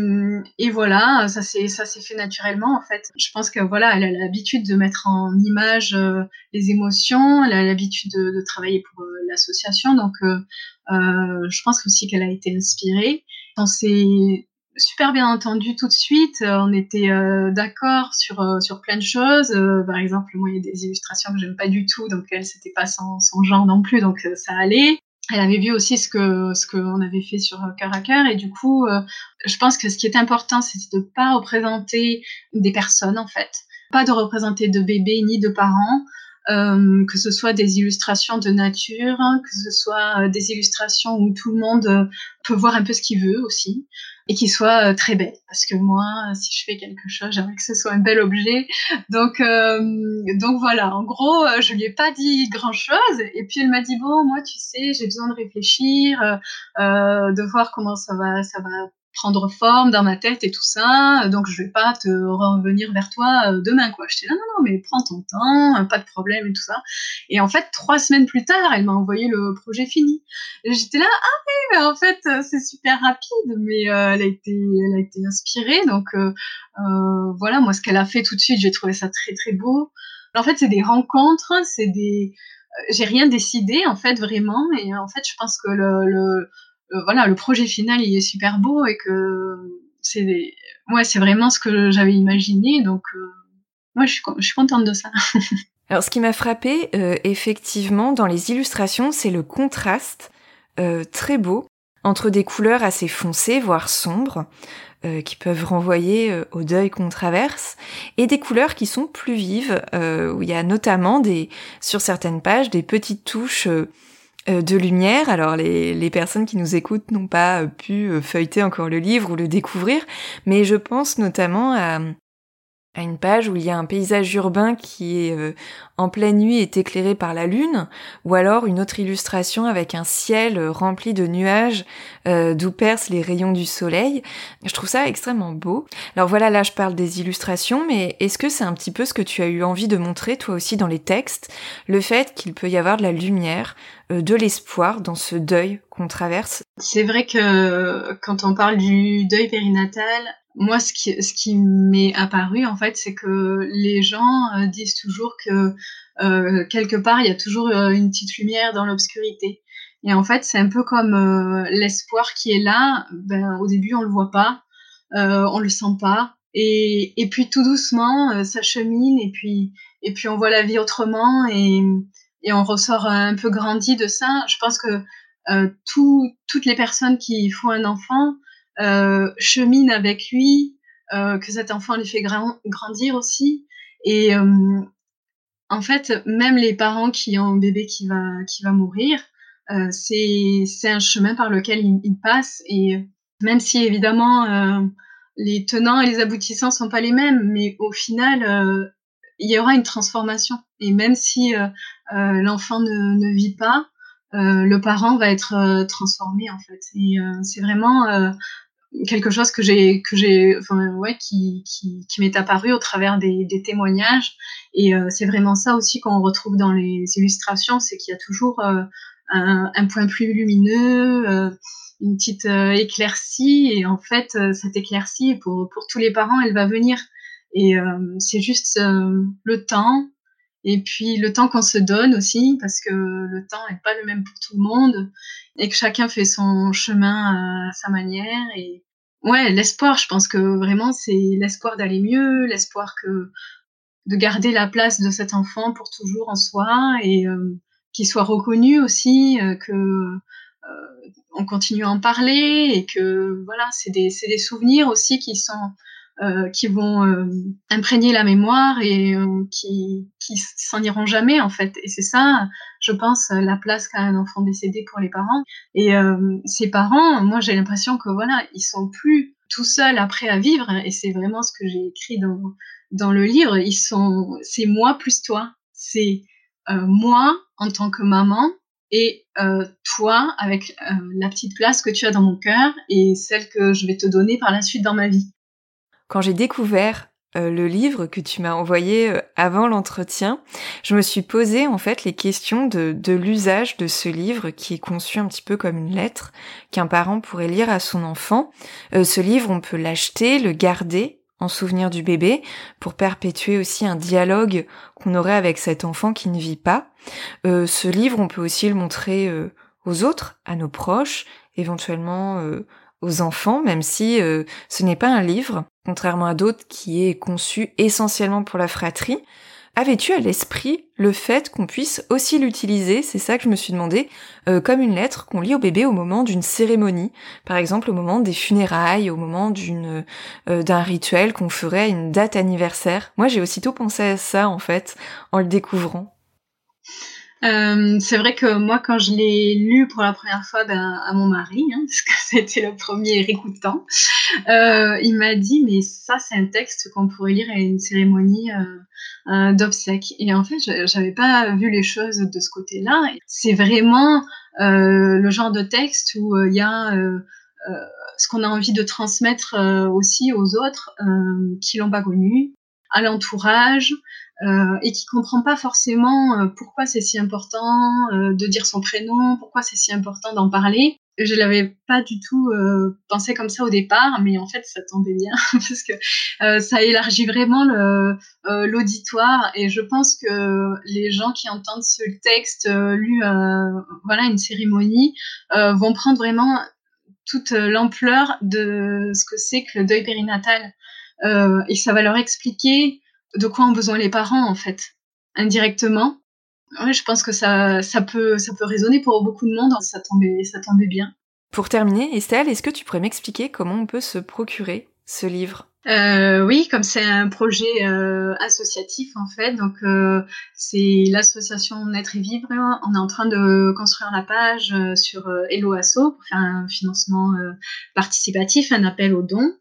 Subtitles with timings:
[0.59, 2.77] et voilà, ça s'est, fait naturellement.
[2.77, 5.97] En fait, je pense que voilà, elle a l'habitude de mettre en image
[6.53, 10.15] les émotions, elle a l'habitude de, de travailler pour l'association, donc
[10.91, 13.25] je pense aussi qu'elle a été inspirée.
[13.57, 16.37] On s'est super bien entendu tout de suite.
[16.43, 19.53] On était euh, d'accord sur, euh, sur plein de choses.
[19.87, 22.45] par exemple, moi, il y a des illustrations que j'aime pas du tout, donc elle,
[22.45, 24.99] c'était pas son, son, genre non plus, donc ça allait.
[25.33, 28.35] Elle avait vu aussi ce que ce qu'on avait fait sur cœur à cœur et
[28.35, 28.85] du coup,
[29.47, 33.51] je pense que ce qui est important, c'est de pas représenter des personnes en fait,
[33.93, 36.05] pas de représenter de bébés ni de parents,
[36.49, 41.35] euh, que ce soit des illustrations de nature, que ce soit euh, des illustrations où
[41.35, 42.05] tout le monde euh,
[42.45, 43.87] peut voir un peu ce qu'il veut aussi,
[44.27, 45.35] et qui soit très belle.
[45.49, 46.05] Parce que moi,
[46.35, 48.67] si je fais quelque chose, j'aimerais que ce soit un bel objet.
[49.11, 50.95] Donc, donc voilà.
[50.95, 54.25] En gros, je lui ai pas dit grand chose, et puis elle m'a dit bon,
[54.25, 56.19] moi, tu sais, j'ai besoin de réfléchir,
[56.79, 61.29] de voir comment ça va, ça va prendre forme dans ma tête et tout ça,
[61.29, 64.07] donc je vais pas te revenir vers toi euh, demain, quoi.
[64.09, 66.83] J'étais là, non, non, mais prends ton temps, pas de problème et tout ça.
[67.29, 70.23] Et en fait, trois semaines plus tard, elle m'a envoyé le projet fini.
[70.65, 74.27] J'étais là, ah oui, mais en fait, euh, c'est super rapide, mais euh, elle a
[74.27, 76.07] été, elle a été inspirée, donc
[77.39, 79.93] voilà, moi, ce qu'elle a fait tout de suite, j'ai trouvé ça très, très beau.
[80.35, 82.35] En fait, c'est des rencontres, c'est des,
[82.91, 86.49] j'ai rien décidé, en fait, vraiment, et en fait, je pense que le,
[87.05, 89.57] voilà, le projet final il est super beau et que
[90.03, 90.55] c'est
[90.93, 92.83] ouais, c'est vraiment ce que j'avais imaginé.
[92.83, 93.03] Donc,
[93.95, 95.11] moi, euh, je suis, je suis contente de ça.
[95.89, 100.31] Alors, ce qui m'a frappé, euh, effectivement, dans les illustrations, c'est le contraste
[101.13, 101.67] très beau
[102.05, 104.47] entre des couleurs assez foncées, voire sombres,
[105.27, 107.77] qui peuvent renvoyer au deuil qu'on traverse,
[108.17, 111.51] et des couleurs qui sont plus vives, où il y a notamment des,
[111.83, 113.91] sur certaines pages, des petites touches euh,
[114.47, 115.29] de lumière.
[115.29, 118.99] Alors les, les, personnes qui nous écoutent n'ont pas euh, pu euh, feuilleter encore le
[118.99, 120.03] livre ou le découvrir,
[120.47, 122.01] mais je pense notamment à,
[122.95, 125.55] à une page où il y a un paysage urbain qui est euh,
[125.97, 127.87] en pleine nuit est éclairé par la lune,
[128.25, 131.85] ou alors une autre illustration avec un ciel euh, rempli de nuages
[132.27, 134.25] euh, d'où percent les rayons du soleil.
[134.65, 135.87] Je trouve ça extrêmement beau.
[136.17, 139.15] Alors voilà, là je parle des illustrations, mais est-ce que c'est un petit peu ce
[139.15, 141.53] que tu as eu envie de montrer toi aussi dans les textes,
[141.87, 143.77] le fait qu'il peut y avoir de la lumière,
[144.11, 146.65] de l'espoir dans ce deuil qu'on traverse?
[146.79, 150.23] C'est vrai que quand on parle du deuil périnatal,
[150.57, 154.97] moi, ce qui, ce qui m'est apparu, en fait, c'est que les gens euh, disent
[154.97, 155.75] toujours que
[156.21, 159.63] euh, quelque part, il y a toujours euh, une petite lumière dans l'obscurité.
[160.03, 163.07] Et en fait, c'est un peu comme l'espoir qui est là.
[163.13, 164.63] Ben, au début, on le voit pas,
[165.13, 170.29] on le sent pas, et, et puis tout doucement, ça chemine, et puis et puis
[170.29, 171.83] on voit la vie autrement, et,
[172.43, 174.43] et on ressort un peu grandi de ça.
[174.49, 175.03] Je pense que
[175.93, 178.37] tout, toutes les personnes qui font un enfant
[178.81, 180.79] euh, chemine avec lui,
[181.13, 183.67] euh, que cet enfant lui fait grandir aussi.
[184.07, 184.81] Et euh,
[185.69, 189.21] en fait, même les parents qui ont un bébé qui va, qui va mourir,
[189.91, 192.63] c'est un chemin par lequel ils, ils, passent.
[192.67, 193.07] Et
[193.41, 194.91] même si évidemment
[195.37, 198.93] les tenants et les aboutissants sont pas les mêmes, mais au final,
[199.39, 200.57] il y aura une transformation.
[200.81, 201.55] Et même si
[202.11, 203.87] l'enfant ne, ne, vit pas,
[204.33, 206.81] le parent va être transformé en fait.
[206.97, 208.33] Et c'est vraiment
[209.07, 213.19] quelque chose que j'ai que j'ai enfin ouais qui qui, qui m'est apparu au travers
[213.19, 214.37] des, des témoignages.
[214.75, 218.19] Et euh, c'est vraiment ça aussi qu'on retrouve dans les illustrations c'est qu'il y a
[218.19, 218.83] toujours euh,
[219.31, 221.51] un, un, point plus lumineux euh,
[222.01, 223.71] une petite éclaircie.
[223.75, 226.99] Et en fait cette éclaircie pour pour tous les parents elle va venir.
[227.55, 227.75] Et
[228.21, 230.09] c'est juste le temps.
[230.63, 234.07] Et puis le temps qu'on se donne aussi, parce que le temps n'est pas le
[234.07, 235.11] même pour tout le monde,
[235.57, 238.47] et que chacun fait son chemin à sa manière.
[238.57, 238.85] Et
[239.23, 243.31] ouais, l'espoir, je pense que vraiment c'est l'espoir d'aller mieux, l'espoir que
[244.07, 247.59] de garder la place de cet enfant pour toujours en soi et euh,
[247.93, 253.69] qu'il soit reconnu aussi, euh, que euh, on continue à en parler et que voilà,
[253.73, 255.73] c'est des, des souvenirs aussi qui sont
[256.53, 257.25] qui vont euh,
[257.71, 261.75] imprégner la mémoire et euh, qui, qui s'en iront jamais en fait.
[261.83, 262.49] Et c'est ça,
[262.81, 265.45] je pense, la place qu'a un enfant décédé pour les parents.
[265.75, 265.93] Et
[266.45, 270.71] ces parents, moi j'ai l'impression que voilà, ils sont plus tout seuls après à vivre.
[270.85, 272.41] Et c'est vraiment ce que j'ai écrit dans
[272.91, 273.59] dans le livre.
[273.59, 275.53] Ils sont, c'est moi plus toi.
[275.73, 276.23] C'est
[276.69, 278.51] moi en tant que maman
[278.91, 279.65] et euh,
[279.97, 283.73] toi avec euh, la petite place que tu as dans mon cœur et celle que
[283.73, 285.33] je vais te donner par la suite dans ma vie.
[286.11, 290.41] Quand j'ai découvert euh, le livre que tu m'as envoyé euh, avant l'entretien,
[290.83, 294.81] je me suis posé en fait les questions de, l'usage de ce livre qui est
[294.81, 296.33] conçu un petit peu comme une lettre
[296.73, 298.51] qu'un parent pourrait lire à son enfant.
[298.93, 302.43] Euh, ce livre, on peut l'acheter, le garder en souvenir du bébé
[302.81, 306.89] pour perpétuer aussi un dialogue qu'on aurait avec cet enfant qui ne vit pas.
[307.45, 309.33] ce livre, on peut aussi le montrer
[309.87, 311.25] aux autres, à nos proches,
[311.57, 312.45] éventuellement
[313.03, 317.19] aux enfants, même si euh, ce n'est pas un livre, contrairement à d'autres qui est
[317.19, 319.19] conçu essentiellement pour la fratrie.
[319.77, 323.73] Avais-tu à l'esprit le fait qu'on puisse aussi l'utiliser, c'est ça que je me suis
[323.73, 324.09] demandé,
[324.49, 327.13] euh, comme une lettre qu'on lit au bébé au moment d'une cérémonie,
[327.45, 330.05] par exemple au moment des funérailles, au moment d'une
[330.49, 333.13] euh, d'un rituel qu'on ferait à une date anniversaire?
[333.17, 334.97] Moi j'ai aussitôt pensé à ça en fait,
[335.31, 336.17] en le découvrant.
[337.43, 341.13] Euh, c'est vrai que moi, quand je l'ai lu pour la première fois ben, à
[341.15, 343.87] mon mari, hein, parce que c'était le premier écoutant,
[344.49, 348.51] euh, il m'a dit mais ça c'est un texte qu'on pourrait lire à une cérémonie
[348.53, 350.15] euh, euh d'obsèques.
[350.19, 353.11] Et en fait, j'avais pas vu les choses de ce côté-là.
[353.27, 354.23] C'est vraiment
[354.61, 356.93] euh, le genre de texte où il y a
[358.19, 359.57] ce qu'on a envie de transmettre
[359.91, 360.95] aussi aux autres
[361.63, 362.53] qui l'ont pas connu,
[362.91, 363.95] à l'entourage,
[364.43, 368.81] euh, et qui comprend pas forcément euh, pourquoi c'est si important euh, de dire son
[368.81, 370.97] prénom, pourquoi c'est si important d'en parler.
[371.19, 372.51] Je l'avais pas du tout
[373.09, 375.93] pensé comme ça au départ, mais en fait ça tombait bien parce que
[376.61, 377.67] ça élargit vraiment
[378.47, 383.21] l'auditoire et je pense que les gens qui entendent ce texte lu
[384.05, 385.15] voilà une cérémonie
[385.53, 386.59] vont prendre vraiment
[387.27, 390.73] toute l'ampleur de ce que c'est que le deuil périnatal
[391.69, 393.03] et ça va leur expliquer
[393.37, 394.97] de quoi ont besoin les parents en fait,
[395.35, 396.17] indirectement.
[396.93, 399.73] Je pense que ça, ça peut, ça peut résonner pour beaucoup de monde.
[399.81, 401.13] Ça tombait, ça tombait bien.
[401.51, 405.67] Pour terminer, Estelle, est-ce que tu pourrais m'expliquer comment on peut se procurer ce livre?
[405.87, 410.21] Euh, oui, comme c'est un projet euh, associatif en fait, donc euh,
[410.53, 412.49] c'est l'association Naître et Vivre.
[412.51, 416.69] On est en train de construire la page euh, sur Hello Asso pour faire un
[416.69, 417.33] financement
[417.95, 419.53] participatif, un appel aux dons.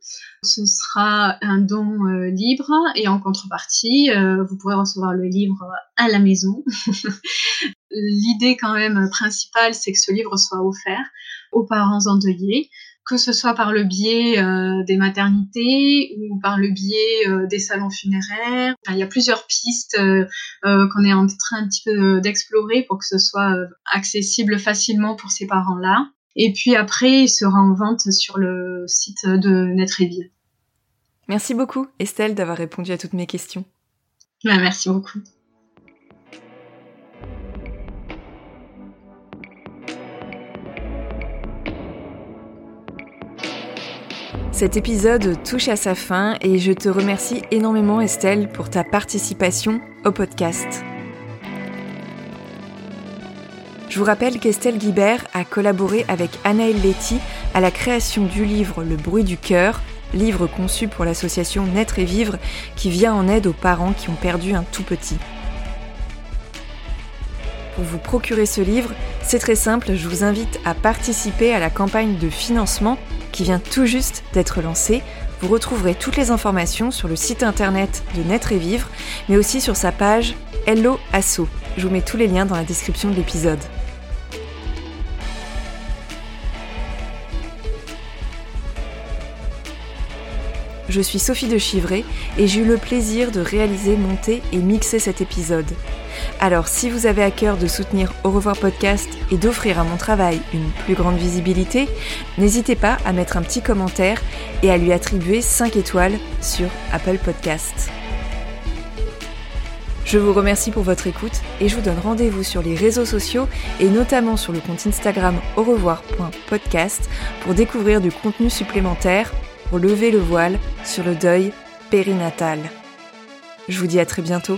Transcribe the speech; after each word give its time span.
Ce 0.43 0.65
sera 0.65 1.37
un 1.41 1.59
don 1.59 2.03
libre 2.03 2.71
et 2.95 3.07
en 3.07 3.19
contrepartie, 3.19 4.09
vous 4.47 4.57
pourrez 4.57 4.75
recevoir 4.75 5.13
le 5.13 5.23
livre 5.23 5.69
à 5.95 6.09
la 6.09 6.19
maison. 6.19 6.63
L'idée 7.91 8.57
quand 8.57 8.73
même 8.73 9.09
principale, 9.09 9.73
c'est 9.73 9.91
que 9.91 9.99
ce 9.99 10.11
livre 10.11 10.37
soit 10.37 10.61
offert 10.63 11.05
aux 11.51 11.65
parents 11.65 12.05
endeuillés 12.05 12.69
que 13.09 13.17
ce 13.17 13.33
soit 13.33 13.55
par 13.55 13.71
le 13.71 13.83
biais 13.83 14.37
euh, 14.37 14.83
des 14.83 14.95
maternités 14.95 16.15
ou 16.19 16.39
par 16.39 16.59
le 16.59 16.69
biais 16.69 17.27
euh, 17.27 17.47
des 17.47 17.57
salons 17.57 17.89
funéraires. 17.89 18.75
il 18.87 18.97
y 18.97 19.03
a 19.03 19.07
plusieurs 19.07 19.47
pistes 19.47 19.97
euh, 19.99 20.27
qu'on 20.63 21.03
est 21.03 21.13
en 21.13 21.25
train 21.25 21.63
un 21.63 21.67
petit 21.67 21.81
peu 21.83 22.21
d'explorer 22.21 22.83
pour 22.83 22.99
que 22.99 23.05
ce 23.05 23.17
soit 23.17 23.55
accessible 23.91 24.59
facilement 24.59 25.15
pour 25.15 25.31
ces 25.31 25.47
parents-là. 25.47 26.07
Et 26.35 26.53
puis 26.53 26.75
après, 26.75 27.23
il 27.23 27.29
sera 27.29 27.59
en 27.59 27.73
vente 27.73 28.11
sur 28.11 28.37
le 28.37 28.85
site 28.87 29.25
de 29.25 29.73
Netrevier. 29.73 30.31
Merci 31.27 31.55
beaucoup, 31.55 31.87
Estelle, 31.97 32.35
d'avoir 32.35 32.57
répondu 32.57 32.91
à 32.91 32.97
toutes 32.97 33.13
mes 33.13 33.27
questions. 33.27 33.65
Bah, 34.43 34.57
merci 34.57 34.89
beaucoup. 34.89 35.19
Cet 44.59 44.75
épisode 44.75 45.41
touche 45.43 45.69
à 45.69 45.77
sa 45.77 45.95
fin 45.95 46.35
et 46.41 46.59
je 46.59 46.73
te 46.73 46.89
remercie 46.89 47.43
énormément 47.49 48.01
Estelle 48.01 48.49
pour 48.49 48.69
ta 48.69 48.83
participation 48.83 49.79
au 50.03 50.11
podcast. 50.11 50.83
Je 53.87 53.97
vous 53.97 54.03
rappelle 54.03 54.37
qu'Estelle 54.37 54.77
Guibert 54.77 55.25
a 55.33 55.45
collaboré 55.45 56.03
avec 56.09 56.31
Anaël 56.43 56.75
Letty 56.81 57.19
à 57.53 57.61
la 57.61 57.71
création 57.71 58.25
du 58.25 58.43
livre 58.43 58.83
Le 58.83 58.97
bruit 58.97 59.23
du 59.23 59.37
cœur, 59.37 59.79
livre 60.13 60.45
conçu 60.45 60.89
pour 60.89 61.05
l'association 61.05 61.65
Naître 61.65 61.97
et 61.97 62.03
Vivre 62.03 62.37
qui 62.75 62.89
vient 62.89 63.13
en 63.13 63.29
aide 63.29 63.47
aux 63.47 63.53
parents 63.53 63.93
qui 63.93 64.09
ont 64.09 64.17
perdu 64.21 64.51
un 64.55 64.63
tout 64.63 64.83
petit. 64.83 65.19
Pour 67.75 67.85
vous 67.85 67.97
procurer 67.97 68.45
ce 68.45 68.59
livre, 68.59 68.91
c'est 69.23 69.39
très 69.39 69.55
simple, 69.55 69.95
je 69.95 70.09
vous 70.09 70.25
invite 70.25 70.59
à 70.65 70.73
participer 70.73 71.53
à 71.53 71.59
la 71.59 71.69
campagne 71.69 72.17
de 72.17 72.29
financement 72.29 72.97
qui 73.39 73.45
vient 73.45 73.59
tout 73.59 73.85
juste 73.85 74.25
d'être 74.33 74.61
lancé. 74.61 75.01
Vous 75.39 75.47
retrouverez 75.47 75.95
toutes 75.95 76.17
les 76.17 76.29
informations 76.29 76.91
sur 76.91 77.07
le 77.07 77.15
site 77.15 77.41
internet 77.41 78.03
de 78.17 78.21
Naître 78.21 78.51
et 78.51 78.57
Vivre, 78.57 78.89
mais 79.29 79.37
aussi 79.37 79.61
sur 79.61 79.77
sa 79.77 79.93
page 79.93 80.35
Hello 80.67 80.99
Asso. 81.13 81.47
Je 81.77 81.87
vous 81.87 81.93
mets 81.93 82.01
tous 82.01 82.17
les 82.17 82.27
liens 82.27 82.45
dans 82.45 82.57
la 82.57 82.65
description 82.65 83.09
de 83.09 83.15
l'épisode. 83.15 83.61
Je 90.89 90.99
suis 90.99 91.19
Sophie 91.19 91.47
de 91.47 91.57
Chivray 91.57 92.03
et 92.37 92.45
j'ai 92.45 92.59
eu 92.59 92.65
le 92.65 92.75
plaisir 92.75 93.31
de 93.31 93.39
réaliser, 93.39 93.95
monter 93.95 94.41
et 94.51 94.57
mixer 94.57 94.99
cet 94.99 95.21
épisode. 95.21 95.71
Alors 96.41 96.69
si 96.69 96.89
vous 96.89 97.05
avez 97.05 97.21
à 97.21 97.31
cœur 97.31 97.57
de 97.57 97.67
soutenir 97.67 98.13
Au 98.23 98.31
revoir 98.31 98.57
podcast 98.57 99.09
et 99.29 99.37
d'offrir 99.37 99.77
à 99.77 99.83
mon 99.83 99.97
travail 99.97 100.39
une 100.53 100.69
plus 100.85 100.95
grande 100.95 101.17
visibilité, 101.17 101.89
n'hésitez 102.37 102.75
pas 102.75 102.97
à 103.05 103.11
mettre 103.11 103.35
un 103.35 103.41
petit 103.41 103.61
commentaire 103.61 104.21
et 104.63 104.71
à 104.71 104.77
lui 104.77 104.93
attribuer 104.93 105.41
5 105.41 105.75
étoiles 105.75 106.17
sur 106.41 106.69
Apple 106.93 107.17
Podcast. 107.17 107.91
Je 110.05 110.17
vous 110.17 110.33
remercie 110.33 110.71
pour 110.71 110.81
votre 110.81 111.07
écoute 111.07 111.41
et 111.59 111.67
je 111.67 111.75
vous 111.75 111.81
donne 111.81 111.99
rendez-vous 111.99 112.43
sur 112.43 112.63
les 112.63 112.73
réseaux 112.73 113.05
sociaux 113.05 113.47
et 113.79 113.89
notamment 113.89 114.37
sur 114.37 114.53
le 114.53 114.59
compte 114.59 114.87
Instagram 114.87 115.35
au 115.57 115.63
revoir.podcast 115.63 117.09
pour 117.43 117.53
découvrir 117.53 118.01
du 118.01 118.11
contenu 118.11 118.49
supplémentaire 118.49 119.31
pour 119.69 119.77
lever 119.77 120.09
le 120.09 120.17
voile 120.17 120.57
sur 120.83 121.03
le 121.03 121.15
deuil 121.15 121.51
périnatal. 121.91 122.59
Je 123.67 123.77
vous 123.77 123.87
dis 123.87 123.99
à 123.99 124.05
très 124.05 124.23
bientôt. 124.23 124.57